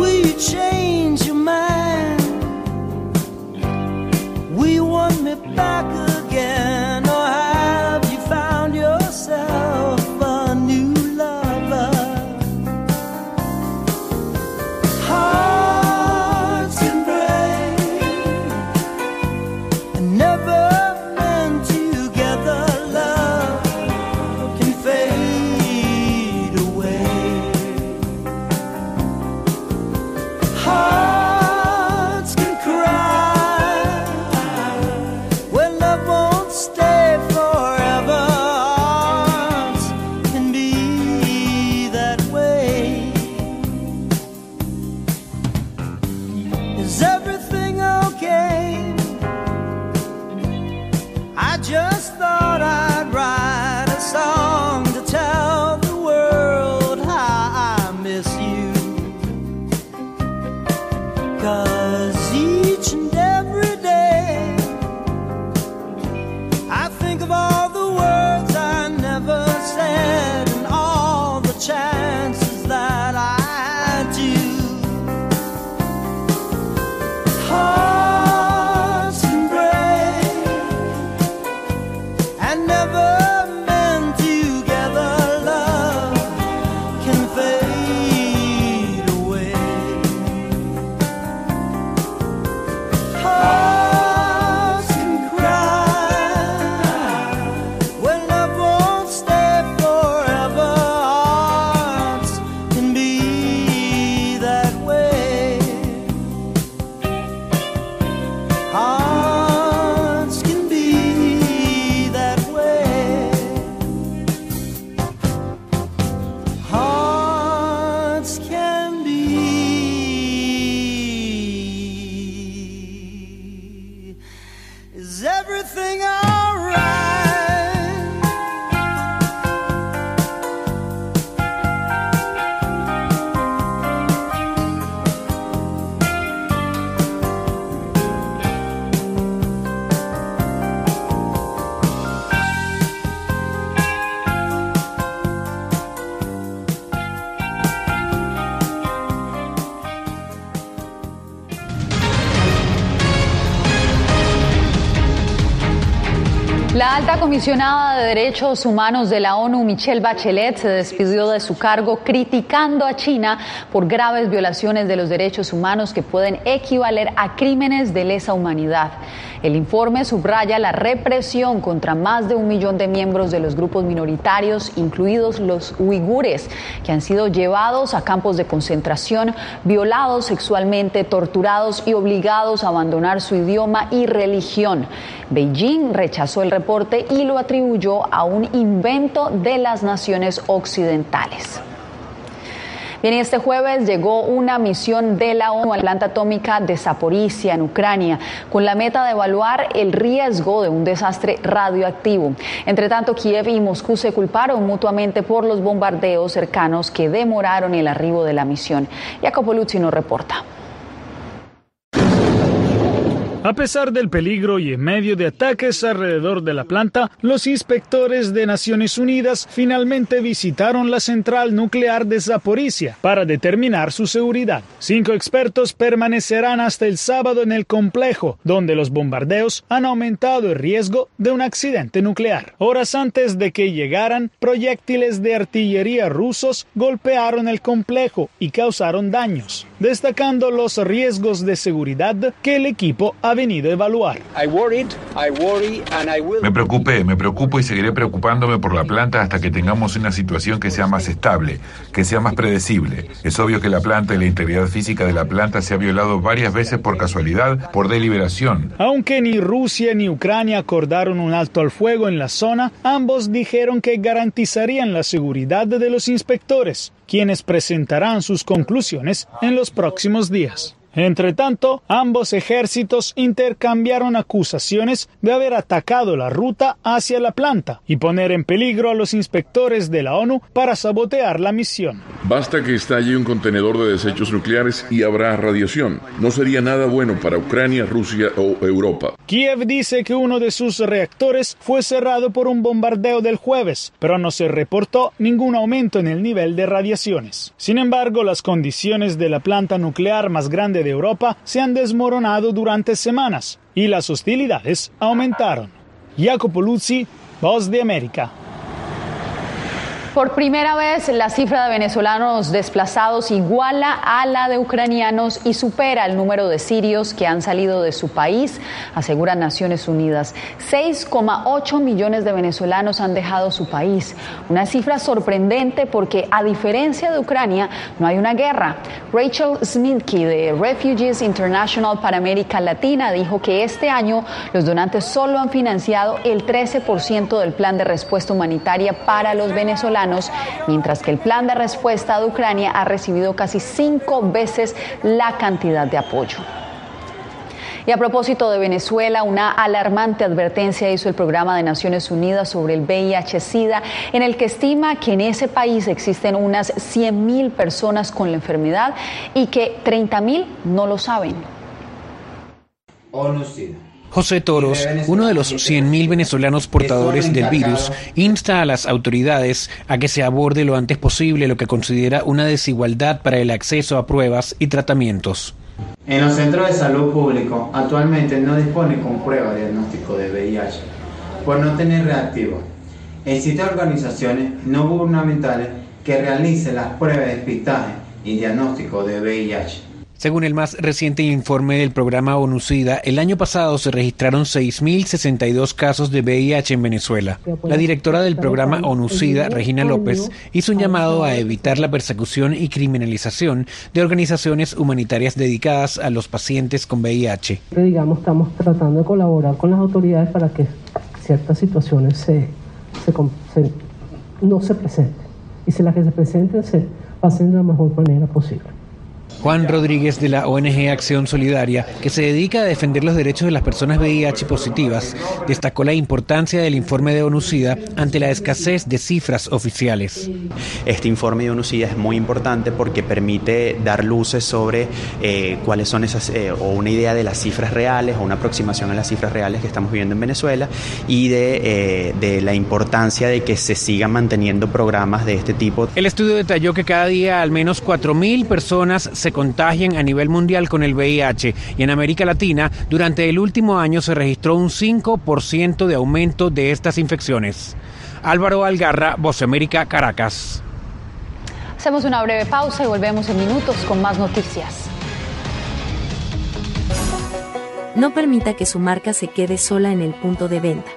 We 0.00 0.32
change? 0.32 0.69
Comisionada 157.20 157.98
de 157.98 158.06
Derechos 158.06 158.64
Humanos 158.64 159.10
de 159.10 159.20
la 159.20 159.36
ONU, 159.36 159.62
Michelle 159.62 160.00
Bachelet, 160.00 160.56
se 160.56 160.68
despidió 160.68 161.28
de 161.28 161.38
su 161.38 161.58
cargo 161.58 161.98
criticando 161.98 162.86
a 162.86 162.96
China 162.96 163.38
por 163.70 163.86
graves 163.86 164.30
violaciones 164.30 164.88
de 164.88 164.96
los 164.96 165.10
derechos 165.10 165.52
humanos 165.52 165.92
que 165.92 166.02
pueden 166.02 166.40
equivaler 166.46 167.10
a 167.16 167.36
crímenes 167.36 167.92
de 167.92 168.06
lesa 168.06 168.32
humanidad. 168.32 168.92
El 169.42 169.56
informe 169.56 170.04
subraya 170.04 170.58
la 170.58 170.70
represión 170.70 171.62
contra 171.62 171.94
más 171.94 172.28
de 172.28 172.34
un 172.34 172.46
millón 172.46 172.76
de 172.76 172.88
miembros 172.88 173.30
de 173.30 173.40
los 173.40 173.56
grupos 173.56 173.84
minoritarios, 173.84 174.72
incluidos 174.76 175.40
los 175.40 175.74
uigures, 175.78 176.50
que 176.84 176.92
han 176.92 177.00
sido 177.00 177.26
llevados 177.26 177.94
a 177.94 178.02
campos 178.02 178.36
de 178.36 178.44
concentración, 178.44 179.34
violados 179.64 180.26
sexualmente, 180.26 181.04
torturados 181.04 181.82
y 181.86 181.94
obligados 181.94 182.64
a 182.64 182.68
abandonar 182.68 183.22
su 183.22 183.34
idioma 183.34 183.88
y 183.90 184.04
religión. 184.04 184.86
Beijing 185.30 185.94
rechazó 185.94 186.42
el 186.42 186.50
reporte 186.50 187.06
y 187.10 187.24
lo 187.24 187.38
atribuyó 187.38 188.12
a 188.12 188.24
un 188.24 188.46
invento 188.52 189.30
de 189.30 189.56
las 189.56 189.82
naciones 189.82 190.42
occidentales. 190.48 191.62
Bien, 193.02 193.14
este 193.14 193.38
jueves 193.38 193.86
llegó 193.86 194.24
una 194.24 194.58
misión 194.58 195.16
de 195.16 195.32
la 195.32 195.52
ONU 195.52 195.72
a 195.72 195.76
la 195.78 195.80
planta 195.80 196.06
atómica 196.06 196.60
de 196.60 196.76
Zaporizhia, 196.76 197.54
en 197.54 197.62
Ucrania, 197.62 198.18
con 198.52 198.66
la 198.66 198.74
meta 198.74 199.06
de 199.06 199.12
evaluar 199.12 199.68
el 199.74 199.90
riesgo 199.92 200.60
de 200.60 200.68
un 200.68 200.84
desastre 200.84 201.38
radioactivo. 201.42 202.34
Entre 202.66 202.90
tanto, 202.90 203.14
Kiev 203.14 203.48
y 203.48 203.58
Moscú 203.58 203.96
se 203.96 204.12
culparon 204.12 204.66
mutuamente 204.66 205.22
por 205.22 205.46
los 205.46 205.62
bombardeos 205.62 206.32
cercanos 206.32 206.90
que 206.90 207.08
demoraron 207.08 207.74
el 207.74 207.88
arribo 207.88 208.22
de 208.22 208.34
la 208.34 208.44
misión. 208.44 208.86
Jacopo 209.22 209.54
Luzzi 209.54 209.78
nos 209.78 209.94
reporta. 209.94 210.44
A 213.42 213.54
pesar 213.54 213.90
del 213.90 214.10
peligro 214.10 214.58
y 214.58 214.74
en 214.74 214.80
medio 214.82 215.16
de 215.16 215.28
ataques 215.28 215.82
alrededor 215.82 216.42
de 216.42 216.52
la 216.52 216.64
planta, 216.64 217.10
los 217.22 217.46
inspectores 217.46 218.34
de 218.34 218.44
Naciones 218.44 218.98
Unidas 218.98 219.48
finalmente 219.50 220.20
visitaron 220.20 220.90
la 220.90 221.00
central 221.00 221.54
nuclear 221.54 222.04
de 222.04 222.20
Zaporizhia 222.20 222.98
para 223.00 223.24
determinar 223.24 223.92
su 223.92 224.06
seguridad. 224.06 224.62
Cinco 224.78 225.14
expertos 225.14 225.72
permanecerán 225.72 226.60
hasta 226.60 226.84
el 226.86 226.98
sábado 226.98 227.40
en 227.42 227.52
el 227.52 227.64
complejo, 227.64 228.38
donde 228.44 228.74
los 228.74 228.90
bombardeos 228.90 229.64
han 229.70 229.86
aumentado 229.86 230.52
el 230.52 230.58
riesgo 230.58 231.08
de 231.16 231.30
un 231.30 231.40
accidente 231.40 232.02
nuclear. 232.02 232.52
Horas 232.58 232.94
antes 232.94 233.38
de 233.38 233.52
que 233.52 233.72
llegaran, 233.72 234.30
proyectiles 234.38 235.22
de 235.22 235.36
artillería 235.36 236.10
rusos 236.10 236.66
golpearon 236.74 237.48
el 237.48 237.62
complejo 237.62 238.28
y 238.38 238.50
causaron 238.50 239.10
daños, 239.10 239.66
destacando 239.78 240.50
los 240.50 240.76
riesgos 240.76 241.46
de 241.46 241.56
seguridad 241.56 242.34
que 242.42 242.56
el 242.56 242.66
equipo 242.66 243.16
ha 243.22 243.29
venido 243.34 243.70
a 243.70 243.72
evaluar. 243.72 244.20
Me 246.42 246.52
preocupé, 246.52 247.04
me 247.04 247.16
preocupo 247.16 247.60
y 247.60 247.62
seguiré 247.62 247.92
preocupándome 247.92 248.58
por 248.58 248.74
la 248.74 248.84
planta 248.84 249.22
hasta 249.22 249.40
que 249.40 249.50
tengamos 249.50 249.96
una 249.96 250.12
situación 250.12 250.60
que 250.60 250.70
sea 250.70 250.86
más 250.86 251.08
estable, 251.08 251.60
que 251.92 252.04
sea 252.04 252.20
más 252.20 252.34
predecible. 252.34 253.08
Es 253.24 253.38
obvio 253.38 253.60
que 253.60 253.68
la 253.68 253.80
planta 253.80 254.14
y 254.14 254.18
la 254.18 254.26
integridad 254.26 254.66
física 254.66 255.04
de 255.04 255.12
la 255.12 255.26
planta 255.26 255.62
se 255.62 255.74
ha 255.74 255.76
violado 255.76 256.20
varias 256.20 256.52
veces 256.52 256.78
por 256.78 256.96
casualidad, 256.96 257.70
por 257.72 257.88
deliberación. 257.88 258.72
Aunque 258.78 259.20
ni 259.20 259.40
Rusia 259.40 259.94
ni 259.94 260.08
Ucrania 260.08 260.58
acordaron 260.58 261.20
un 261.20 261.34
alto 261.34 261.60
al 261.60 261.70
fuego 261.70 262.08
en 262.08 262.18
la 262.18 262.28
zona, 262.28 262.72
ambos 262.82 263.32
dijeron 263.32 263.80
que 263.80 263.96
garantizarían 263.96 264.92
la 264.92 265.02
seguridad 265.02 265.66
de 265.66 265.90
los 265.90 266.08
inspectores, 266.08 266.92
quienes 267.06 267.42
presentarán 267.42 268.22
sus 268.22 268.44
conclusiones 268.44 269.28
en 269.42 269.56
los 269.56 269.70
próximos 269.70 270.30
días. 270.30 270.76
Entre 270.94 271.34
tanto, 271.34 271.82
ambos 271.86 272.32
ejércitos 272.32 273.12
intercambiaron 273.14 274.16
acusaciones 274.16 275.08
de 275.22 275.32
haber 275.32 275.54
atacado 275.54 276.16
la 276.16 276.30
ruta 276.30 276.78
hacia 276.82 277.20
la 277.20 277.32
planta 277.32 277.80
y 277.86 277.96
poner 277.96 278.32
en 278.32 278.44
peligro 278.44 278.90
a 278.90 278.94
los 278.94 279.14
inspectores 279.14 279.90
de 279.90 280.02
la 280.02 280.16
ONU 280.16 280.40
para 280.52 280.74
sabotear 280.74 281.38
la 281.38 281.52
misión. 281.52 282.02
Basta 282.24 282.62
que 282.64 282.74
estalle 282.74 283.16
un 283.16 283.24
contenedor 283.24 283.78
de 283.78 283.92
desechos 283.92 284.32
nucleares 284.32 284.86
y 284.90 285.02
habrá 285.02 285.36
radiación. 285.36 286.00
No 286.18 286.30
sería 286.30 286.60
nada 286.60 286.86
bueno 286.86 287.18
para 287.20 287.38
Ucrania, 287.38 287.86
Rusia 287.86 288.28
o 288.36 288.56
Europa. 288.66 289.14
Kiev 289.26 289.66
dice 289.66 290.02
que 290.02 290.14
uno 290.14 290.40
de 290.40 290.50
sus 290.50 290.78
reactores 290.80 291.56
fue 291.60 291.82
cerrado 291.82 292.30
por 292.30 292.48
un 292.48 292.62
bombardeo 292.62 293.20
del 293.20 293.36
jueves, 293.36 293.92
pero 293.98 294.18
no 294.18 294.30
se 294.30 294.48
reportó 294.48 295.12
ningún 295.18 295.54
aumento 295.54 295.98
en 295.98 296.08
el 296.08 296.22
nivel 296.22 296.56
de 296.56 296.66
radiaciones. 296.66 297.54
Sin 297.56 297.78
embargo, 297.78 298.24
las 298.24 298.42
condiciones 298.42 299.18
de 299.18 299.28
la 299.28 299.40
planta 299.40 299.78
nuclear 299.78 300.30
más 300.30 300.48
grande 300.48 300.82
de 300.82 300.89
Europa 300.90 301.36
se 301.44 301.60
han 301.60 301.74
desmoronado 301.74 302.52
durante 302.52 302.96
semanas 302.96 303.58
y 303.74 303.88
las 303.88 304.10
hostilidades 304.10 304.92
aumentaron. 304.98 305.70
Jacopo 306.18 306.60
Luzzi, 306.60 307.06
Voz 307.40 307.70
de 307.70 307.80
América. 307.80 308.30
Por 310.20 310.34
primera 310.34 310.76
vez, 310.76 311.08
la 311.08 311.30
cifra 311.30 311.64
de 311.64 311.70
venezolanos 311.70 312.52
desplazados 312.52 313.30
iguala 313.30 313.90
a 313.90 314.26
la 314.26 314.50
de 314.50 314.58
ucranianos 314.58 315.40
y 315.46 315.54
supera 315.54 316.04
el 316.04 316.14
número 316.14 316.48
de 316.48 316.58
sirios 316.58 317.14
que 317.14 317.26
han 317.26 317.40
salido 317.40 317.80
de 317.80 317.92
su 317.92 318.08
país, 318.08 318.60
aseguran 318.94 319.40
Naciones 319.40 319.88
Unidas. 319.88 320.34
6,8 320.70 321.80
millones 321.80 322.26
de 322.26 322.32
venezolanos 322.34 323.00
han 323.00 323.14
dejado 323.14 323.50
su 323.50 323.70
país. 323.70 324.14
Una 324.50 324.66
cifra 324.66 324.98
sorprendente 324.98 325.86
porque, 325.86 326.28
a 326.30 326.44
diferencia 326.44 327.10
de 327.10 327.18
Ucrania, 327.18 327.70
no 327.98 328.06
hay 328.06 328.18
una 328.18 328.34
guerra. 328.34 328.76
Rachel 329.14 329.56
Smitky 329.64 330.24
de 330.24 330.52
Refugees 330.52 331.22
International 331.22 331.98
para 331.98 332.18
América 332.18 332.60
Latina 332.60 333.10
dijo 333.10 333.40
que 333.40 333.64
este 333.64 333.88
año 333.88 334.26
los 334.52 334.66
donantes 334.66 335.06
solo 335.06 335.38
han 335.38 335.48
financiado 335.48 336.18
el 336.24 336.44
13% 336.44 337.40
del 337.40 337.54
plan 337.54 337.78
de 337.78 337.84
respuesta 337.84 338.34
humanitaria 338.34 339.06
para 339.06 339.32
los 339.32 339.54
venezolanos 339.54 340.09
mientras 340.66 341.02
que 341.02 341.10
el 341.10 341.18
plan 341.18 341.46
de 341.46 341.54
respuesta 341.54 342.18
de 342.18 342.26
Ucrania 342.26 342.70
ha 342.70 342.84
recibido 342.84 343.34
casi 343.34 343.60
cinco 343.60 344.22
veces 344.22 344.74
la 345.02 345.38
cantidad 345.38 345.86
de 345.86 345.98
apoyo. 345.98 346.38
Y 347.86 347.92
a 347.92 347.96
propósito 347.96 348.50
de 348.50 348.58
Venezuela, 348.58 349.22
una 349.22 349.50
alarmante 349.50 350.24
advertencia 350.24 350.90
hizo 350.90 351.08
el 351.08 351.14
programa 351.14 351.56
de 351.56 351.62
Naciones 351.62 352.10
Unidas 352.10 352.50
sobre 352.50 352.74
el 352.74 352.82
VIH-Sida, 352.82 353.82
en 354.12 354.22
el 354.22 354.36
que 354.36 354.44
estima 354.44 354.96
que 354.96 355.14
en 355.14 355.22
ese 355.22 355.48
país 355.48 355.88
existen 355.88 356.36
unas 356.36 356.74
100.000 356.74 357.50
personas 357.50 358.12
con 358.12 358.30
la 358.30 358.36
enfermedad 358.36 358.94
y 359.34 359.46
que 359.46 359.78
30.000 359.84 360.46
no 360.64 360.86
lo 360.86 360.98
saben. 360.98 361.34
José 364.10 364.40
Toros, 364.40 364.88
uno 365.06 365.28
de 365.28 365.34
los 365.34 365.52
100.000 365.52 366.08
venezolanos 366.08 366.66
portadores 366.66 367.32
del 367.32 367.48
virus, 367.48 367.92
insta 368.16 368.60
a 368.60 368.64
las 368.64 368.86
autoridades 368.86 369.70
a 369.86 369.98
que 369.98 370.08
se 370.08 370.24
aborde 370.24 370.64
lo 370.64 370.74
antes 370.74 370.98
posible 370.98 371.46
lo 371.46 371.56
que 371.56 371.68
considera 371.68 372.24
una 372.24 372.44
desigualdad 372.44 373.22
para 373.22 373.38
el 373.38 373.50
acceso 373.50 373.96
a 373.98 374.06
pruebas 374.06 374.56
y 374.58 374.66
tratamientos. 374.66 375.54
En 376.08 376.22
los 376.22 376.34
centros 376.34 376.66
de 376.66 376.72
salud 376.72 377.12
público 377.12 377.70
actualmente 377.72 378.40
no 378.40 378.56
dispone 378.56 379.00
con 379.00 379.22
prueba 379.22 379.54
de 379.54 379.60
diagnóstico 379.60 380.16
de 380.16 380.30
VIH 380.30 380.80
por 381.44 381.60
no 381.60 381.76
tener 381.76 382.04
reactivo. 382.04 382.60
Existen 383.24 383.66
organizaciones 383.66 384.52
no 384.66 384.88
gubernamentales 384.88 385.68
que 386.04 386.20
realicen 386.20 386.74
las 386.74 386.88
pruebas 386.94 387.26
de 387.26 387.36
despistaje 387.36 387.92
y 388.24 388.38
diagnóstico 388.38 389.04
de 389.04 389.20
VIH. 389.20 389.89
Según 390.20 390.44
el 390.44 390.52
más 390.52 390.76
reciente 390.78 391.22
informe 391.22 391.78
del 391.78 391.92
programa 391.92 392.36
ONU-SIDA, 392.36 392.96
el 392.96 393.18
año 393.18 393.38
pasado 393.38 393.78
se 393.78 393.90
registraron 393.90 394.42
6.062 394.42 395.74
casos 395.74 396.10
de 396.10 396.20
VIH 396.20 396.74
en 396.74 396.82
Venezuela. 396.82 397.40
La 397.62 397.78
directora 397.78 398.20
del 398.20 398.36
programa 398.36 398.82
ONU-SIDA, 398.82 399.48
Regina 399.48 399.82
López, 399.82 400.30
hizo 400.52 400.72
un 400.72 400.78
llamado 400.78 401.24
a 401.24 401.36
evitar 401.36 401.78
la 401.78 401.90
persecución 401.90 402.52
y 402.52 402.68
criminalización 402.68 403.66
de 403.94 404.02
organizaciones 404.02 404.76
humanitarias 404.76 405.36
dedicadas 405.36 405.96
a 405.96 406.10
los 406.10 406.28
pacientes 406.28 406.86
con 406.86 407.00
VIH. 407.00 407.62
Digamos, 407.74 408.18
estamos 408.18 408.54
tratando 408.58 409.00
de 409.00 409.06
colaborar 409.06 409.56
con 409.56 409.70
las 409.70 409.80
autoridades 409.80 410.28
para 410.28 410.50
que 410.50 410.66
ciertas 411.22 411.58
situaciones 411.58 412.18
se, 412.18 412.46
no 414.42 414.60
se 414.60 414.74
presenten. 414.74 415.26
Y 415.66 415.72
si 415.72 415.82
las 415.82 415.94
que 415.94 416.04
se 416.04 416.12
presenten 416.12 416.62
se 416.62 416.84
pasen 417.22 417.52
de 417.52 417.56
la 417.56 417.62
mejor 417.62 417.96
manera 417.96 418.26
posible. 418.26 418.79
Juan 419.42 419.68
Rodríguez 419.68 420.20
de 420.20 420.28
la 420.28 420.46
ONG 420.46 420.90
Acción 420.90 421.26
Solidaria, 421.26 421.86
que 422.02 422.10
se 422.10 422.22
dedica 422.22 422.60
a 422.60 422.64
defender 422.64 423.04
los 423.04 423.16
derechos 423.16 423.46
de 423.46 423.52
las 423.52 423.62
personas 423.62 423.98
VIH 423.98 424.44
positivas, 424.46 425.16
destacó 425.46 425.84
la 425.84 425.94
importancia 425.94 426.60
del 426.60 426.74
informe 426.74 427.14
de 427.14 427.22
ONUCIDA 427.22 427.78
ante 427.96 428.20
la 428.20 428.30
escasez 428.30 428.88
de 428.88 428.98
cifras 428.98 429.48
oficiales. 429.48 430.30
Este 430.84 431.08
informe 431.08 431.44
de 431.44 431.50
ONUCIDA 431.52 431.88
es 431.88 431.96
muy 431.96 432.16
importante 432.16 432.70
porque 432.70 433.02
permite 433.02 433.78
dar 433.82 434.04
luces 434.04 434.44
sobre 434.44 434.88
eh, 435.22 435.58
cuáles 435.64 435.88
son 435.88 436.04
esas, 436.04 436.28
eh, 436.30 436.52
o 436.52 436.70
una 436.70 436.90
idea 436.90 437.14
de 437.14 437.24
las 437.24 437.38
cifras 437.38 437.72
reales, 437.72 438.16
o 438.18 438.22
una 438.22 438.34
aproximación 438.34 438.90
a 438.90 438.94
las 438.94 439.08
cifras 439.08 439.32
reales 439.32 439.60
que 439.60 439.66
estamos 439.66 439.90
viviendo 439.90 440.14
en 440.14 440.20
Venezuela 440.20 440.68
y 441.08 441.28
de, 441.28 441.60
eh, 441.62 442.14
de 442.20 442.40
la 442.40 442.54
importancia 442.54 443.28
de 443.28 443.42
que 443.42 443.56
se 443.56 443.74
sigan 443.74 444.12
manteniendo 444.12 444.68
programas 444.68 445.24
de 445.24 445.34
este 445.34 445.54
tipo. 445.54 445.88
El 445.94 446.06
estudio 446.06 446.34
detalló 446.34 446.74
que 446.74 446.84
cada 446.84 447.06
día 447.06 447.42
al 447.42 447.50
menos 447.50 447.82
4.000 447.82 448.46
personas 448.46 449.10
se 449.20 449.32
contagian 449.32 449.96
a 449.96 450.02
nivel 450.02 450.28
mundial 450.28 450.68
con 450.68 450.82
el 450.82 450.94
VIH 450.94 451.54
y 451.76 451.82
en 451.82 451.90
América 451.90 452.24
Latina 452.24 452.70
durante 452.88 453.28
el 453.28 453.38
último 453.38 453.78
año 453.78 454.02
se 454.02 454.14
registró 454.14 454.56
un 454.56 454.68
5% 454.68 455.86
de 455.86 455.94
aumento 455.94 456.50
de 456.50 456.72
estas 456.72 456.98
infecciones. 456.98 457.76
Álvaro 458.22 458.64
Algarra, 458.64 459.14
Voz 459.16 459.42
América, 459.42 459.86
Caracas. 459.86 460.62
Hacemos 461.78 462.04
una 462.04 462.22
breve 462.22 462.44
pausa 462.44 462.84
y 462.84 462.86
volvemos 462.86 463.28
en 463.28 463.38
minutos 463.38 463.76
con 463.86 464.02
más 464.02 464.18
noticias. 464.18 464.86
No 467.94 468.12
permita 468.12 468.54
que 468.54 468.66
su 468.66 468.78
marca 468.78 469.12
se 469.12 469.28
quede 469.28 469.58
sola 469.58 469.90
en 469.92 470.00
el 470.00 470.12
punto 470.14 470.48
de 470.48 470.60
venta. 470.60 470.90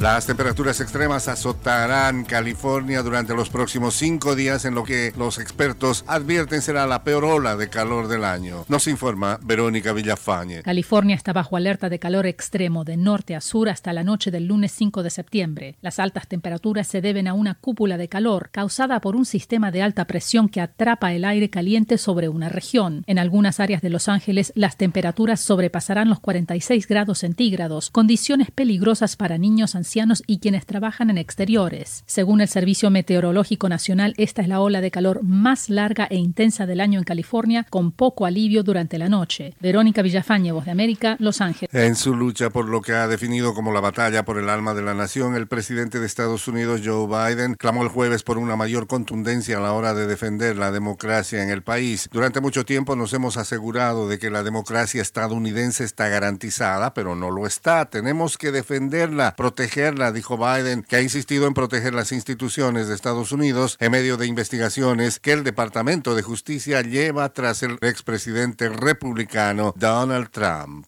Las 0.00 0.26
temperaturas 0.26 0.80
extremas 0.80 1.26
azotarán 1.26 2.24
California 2.24 3.02
durante 3.02 3.34
los 3.34 3.50
próximos 3.50 3.94
cinco 3.94 4.36
días 4.36 4.64
en 4.64 4.76
lo 4.76 4.84
que 4.84 5.12
los 5.18 5.40
expertos 5.40 6.04
advierten 6.06 6.62
será 6.62 6.86
la 6.86 7.02
peor 7.02 7.24
ola 7.24 7.56
de 7.56 7.68
calor 7.68 8.06
del 8.06 8.22
año. 8.22 8.64
Nos 8.68 8.86
informa 8.86 9.40
Verónica 9.42 9.92
Villafañe. 9.92 10.62
California 10.62 11.16
está 11.16 11.32
bajo 11.32 11.56
alerta 11.56 11.88
de 11.88 11.98
calor 11.98 12.26
extremo 12.26 12.84
de 12.84 12.96
norte 12.96 13.34
a 13.34 13.40
sur 13.40 13.68
hasta 13.68 13.92
la 13.92 14.04
noche 14.04 14.30
del 14.30 14.46
lunes 14.46 14.70
5 14.70 15.02
de 15.02 15.10
septiembre. 15.10 15.78
Las 15.82 15.98
altas 15.98 16.28
temperaturas 16.28 16.86
se 16.86 17.00
deben 17.00 17.26
a 17.26 17.34
una 17.34 17.56
cúpula 17.56 17.96
de 17.96 18.08
calor 18.08 18.50
causada 18.52 19.00
por 19.00 19.16
un 19.16 19.26
sistema 19.26 19.72
de 19.72 19.82
alta 19.82 20.04
presión 20.04 20.48
que 20.48 20.60
atrapa 20.60 21.12
el 21.12 21.24
aire 21.24 21.50
caliente 21.50 21.98
sobre 21.98 22.28
una 22.28 22.48
región. 22.48 23.02
En 23.08 23.18
algunas 23.18 23.58
áreas 23.58 23.82
de 23.82 23.90
Los 23.90 24.06
Ángeles 24.06 24.52
las 24.54 24.76
temperaturas 24.76 25.40
sobrepasarán 25.40 26.08
los 26.08 26.20
46 26.20 26.86
grados 26.86 27.18
centígrados, 27.18 27.90
condiciones 27.90 28.52
peligrosas 28.52 29.16
para 29.16 29.38
niños 29.38 29.74
ancianos 29.74 29.87
y 30.26 30.38
quienes 30.38 30.66
trabajan 30.66 31.08
en 31.08 31.16
exteriores. 31.16 32.04
Según 32.06 32.42
el 32.42 32.48
Servicio 32.48 32.90
Meteorológico 32.90 33.70
Nacional, 33.70 34.12
esta 34.18 34.42
es 34.42 34.48
la 34.48 34.60
ola 34.60 34.82
de 34.82 34.90
calor 34.90 35.22
más 35.22 35.70
larga 35.70 36.06
e 36.10 36.16
intensa 36.16 36.66
del 36.66 36.80
año 36.80 36.98
en 36.98 37.04
California, 37.04 37.66
con 37.70 37.90
poco 37.90 38.26
alivio 38.26 38.62
durante 38.62 38.98
la 38.98 39.08
noche. 39.08 39.54
Verónica 39.60 40.02
Villafañe, 40.02 40.52
Voz 40.52 40.66
de 40.66 40.72
América, 40.72 41.16
Los 41.20 41.40
Ángeles. 41.40 41.74
En 41.74 41.96
su 41.96 42.14
lucha 42.14 42.50
por 42.50 42.68
lo 42.68 42.82
que 42.82 42.92
ha 42.92 43.08
definido 43.08 43.54
como 43.54 43.72
la 43.72 43.80
batalla 43.80 44.26
por 44.26 44.36
el 44.38 44.50
alma 44.50 44.74
de 44.74 44.82
la 44.82 44.92
nación, 44.92 45.34
el 45.34 45.46
presidente 45.46 46.00
de 46.00 46.06
Estados 46.06 46.46
Unidos, 46.48 46.82
Joe 46.84 47.06
Biden, 47.06 47.54
clamó 47.54 47.82
el 47.82 47.88
jueves 47.88 48.22
por 48.22 48.36
una 48.36 48.56
mayor 48.56 48.86
contundencia 48.86 49.56
a 49.56 49.60
la 49.60 49.72
hora 49.72 49.94
de 49.94 50.06
defender 50.06 50.58
la 50.58 50.70
democracia 50.70 51.42
en 51.42 51.48
el 51.48 51.62
país. 51.62 52.10
Durante 52.12 52.42
mucho 52.42 52.66
tiempo 52.66 52.94
nos 52.94 53.14
hemos 53.14 53.38
asegurado 53.38 54.06
de 54.06 54.18
que 54.18 54.28
la 54.28 54.42
democracia 54.42 55.00
estadounidense 55.00 55.84
está 55.84 56.08
garantizada, 56.08 56.92
pero 56.92 57.16
no 57.16 57.30
lo 57.30 57.46
está. 57.46 57.86
Tenemos 57.86 58.36
que 58.36 58.52
defenderla, 58.52 59.34
protegerla 59.34 59.77
protegerla, 59.78 60.10
dijo 60.10 60.36
Biden, 60.36 60.82
que 60.82 60.96
ha 60.96 61.02
insistido 61.02 61.46
en 61.46 61.54
proteger 61.54 61.94
las 61.94 62.10
instituciones 62.10 62.88
de 62.88 62.96
Estados 62.96 63.30
Unidos 63.30 63.76
en 63.78 63.92
medio 63.92 64.16
de 64.16 64.26
investigaciones 64.26 65.20
que 65.20 65.30
el 65.30 65.44
Departamento 65.44 66.16
de 66.16 66.22
Justicia 66.22 66.82
lleva 66.82 67.32
tras 67.32 67.62
el 67.62 67.78
expresidente 67.80 68.68
republicano 68.70 69.72
Donald 69.76 70.30
Trump. 70.30 70.86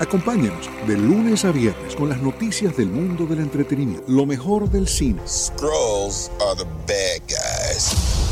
Acompáñanos 0.00 0.70
de 0.86 0.96
lunes 0.96 1.44
a 1.44 1.52
viernes 1.52 1.94
con 1.94 2.08
las 2.08 2.22
noticias 2.22 2.74
del 2.74 2.88
mundo 2.88 3.26
del 3.26 3.40
entretenimiento, 3.40 4.04
lo 4.08 4.24
mejor 4.24 4.70
del 4.70 4.88
cine. 4.88 5.20
Scrolls 5.26 6.30
are 6.40 6.56
the 6.56 6.64
bad 6.86 7.20
guys. 7.28 8.31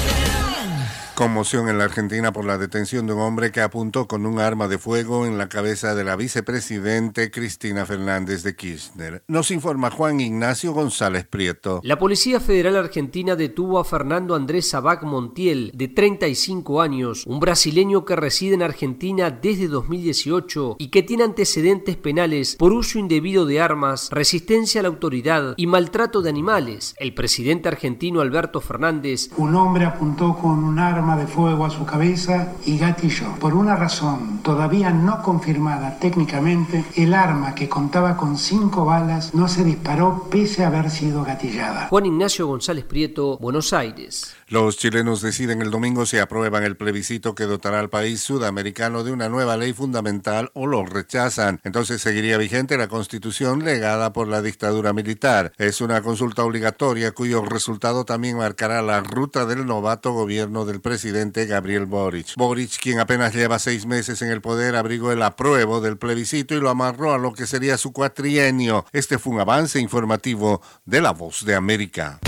Conmoción 1.15 1.67
en 1.67 1.77
la 1.77 1.83
Argentina 1.83 2.31
por 2.31 2.45
la 2.45 2.57
detención 2.57 3.05
de 3.05 3.13
un 3.13 3.19
hombre 3.19 3.51
que 3.51 3.61
apuntó 3.61 4.07
con 4.07 4.25
un 4.25 4.39
arma 4.39 4.69
de 4.69 4.77
fuego 4.77 5.25
en 5.25 5.37
la 5.37 5.49
cabeza 5.49 5.93
de 5.93 6.05
la 6.05 6.15
vicepresidente 6.15 7.29
Cristina 7.29 7.85
Fernández 7.85 8.43
de 8.43 8.55
Kirchner. 8.55 9.21
Nos 9.27 9.51
informa 9.51 9.91
Juan 9.91 10.21
Ignacio 10.21 10.71
González 10.71 11.27
Prieto. 11.27 11.81
La 11.83 11.99
Policía 11.99 12.39
Federal 12.39 12.77
Argentina 12.77 13.35
detuvo 13.35 13.77
a 13.77 13.83
Fernando 13.83 14.35
Andrés 14.35 14.69
Sabac 14.69 15.03
Montiel, 15.03 15.71
de 15.75 15.89
35 15.89 16.81
años, 16.81 17.25
un 17.27 17.39
brasileño 17.41 18.05
que 18.05 18.15
reside 18.15 18.55
en 18.55 18.63
Argentina 18.63 19.29
desde 19.29 19.67
2018 19.67 20.77
y 20.79 20.89
que 20.89 21.03
tiene 21.03 21.25
antecedentes 21.25 21.97
penales 21.97 22.55
por 22.55 22.71
uso 22.71 22.97
indebido 22.97 23.45
de 23.45 23.59
armas, 23.59 24.09
resistencia 24.11 24.79
a 24.79 24.83
la 24.83 24.89
autoridad 24.89 25.55
y 25.57 25.67
maltrato 25.67 26.21
de 26.21 26.29
animales. 26.29 26.95
El 26.97 27.13
presidente 27.13 27.67
argentino 27.67 28.21
Alberto 28.21 28.61
Fernández. 28.61 29.29
Un 29.37 29.55
hombre 29.55 29.85
apuntó 29.85 30.35
con 30.35 30.63
un 30.63 30.79
arma 30.79 31.00
de 31.01 31.25
fuego 31.25 31.65
a 31.65 31.71
su 31.71 31.83
cabeza 31.83 32.53
y 32.63 32.77
gatilló. 32.77 33.33
Por 33.39 33.55
una 33.55 33.75
razón 33.75 34.39
todavía 34.43 34.91
no 34.91 35.23
confirmada 35.23 35.97
técnicamente, 35.99 36.85
el 36.95 37.15
arma 37.15 37.55
que 37.55 37.67
contaba 37.67 38.15
con 38.15 38.37
cinco 38.37 38.85
balas 38.85 39.33
no 39.33 39.47
se 39.47 39.63
disparó 39.63 40.27
pese 40.29 40.63
a 40.63 40.67
haber 40.67 40.91
sido 40.91 41.23
gatillada. 41.23 41.87
Juan 41.89 42.05
Ignacio 42.05 42.45
González 42.45 42.85
Prieto, 42.85 43.39
Buenos 43.39 43.73
Aires. 43.73 44.35
Los 44.47 44.77
chilenos 44.77 45.21
deciden 45.21 45.61
el 45.61 45.71
domingo 45.71 46.05
si 46.05 46.17
aprueban 46.17 46.63
el 46.63 46.77
plebiscito 46.77 47.33
que 47.33 47.45
dotará 47.45 47.79
al 47.79 47.89
país 47.89 48.21
sudamericano 48.21 49.03
de 49.03 49.11
una 49.11 49.29
nueva 49.29 49.57
ley 49.57 49.73
fundamental 49.73 50.51
o 50.53 50.67
lo 50.67 50.85
rechazan. 50.85 51.59
Entonces 51.63 52.01
seguiría 52.01 52.37
vigente 52.37 52.77
la 52.77 52.89
constitución 52.89 53.63
legada 53.63 54.13
por 54.13 54.27
la 54.27 54.41
dictadura 54.41 54.93
militar. 54.93 55.53
Es 55.57 55.81
una 55.81 56.01
consulta 56.01 56.43
obligatoria 56.43 57.13
cuyo 57.13 57.43
resultado 57.43 58.05
también 58.05 58.37
marcará 58.37 58.81
la 58.81 58.99
ruta 58.99 59.45
del 59.45 59.65
novato 59.65 60.11
gobierno 60.11 60.65
del 60.65 60.81
presidente 60.91 61.45
Gabriel 61.45 61.85
Boric. 61.85 62.35
Boric, 62.35 62.77
quien 62.77 62.99
apenas 62.99 63.33
lleva 63.33 63.59
seis 63.59 63.85
meses 63.85 64.21
en 64.21 64.29
el 64.29 64.41
poder, 64.41 64.75
abrigó 64.75 65.13
el 65.13 65.21
apruebo 65.21 65.79
del 65.79 65.97
plebiscito 65.97 66.53
y 66.53 66.59
lo 66.59 66.69
amarró 66.69 67.13
a 67.13 67.17
lo 67.17 67.31
que 67.31 67.47
sería 67.47 67.77
su 67.77 67.93
cuatrienio. 67.93 68.85
Este 68.91 69.17
fue 69.17 69.35
un 69.35 69.39
avance 69.39 69.79
informativo 69.79 70.61
de 70.83 70.99
La 70.99 71.11
Voz 71.11 71.45
de 71.45 71.55
América. 71.55 72.19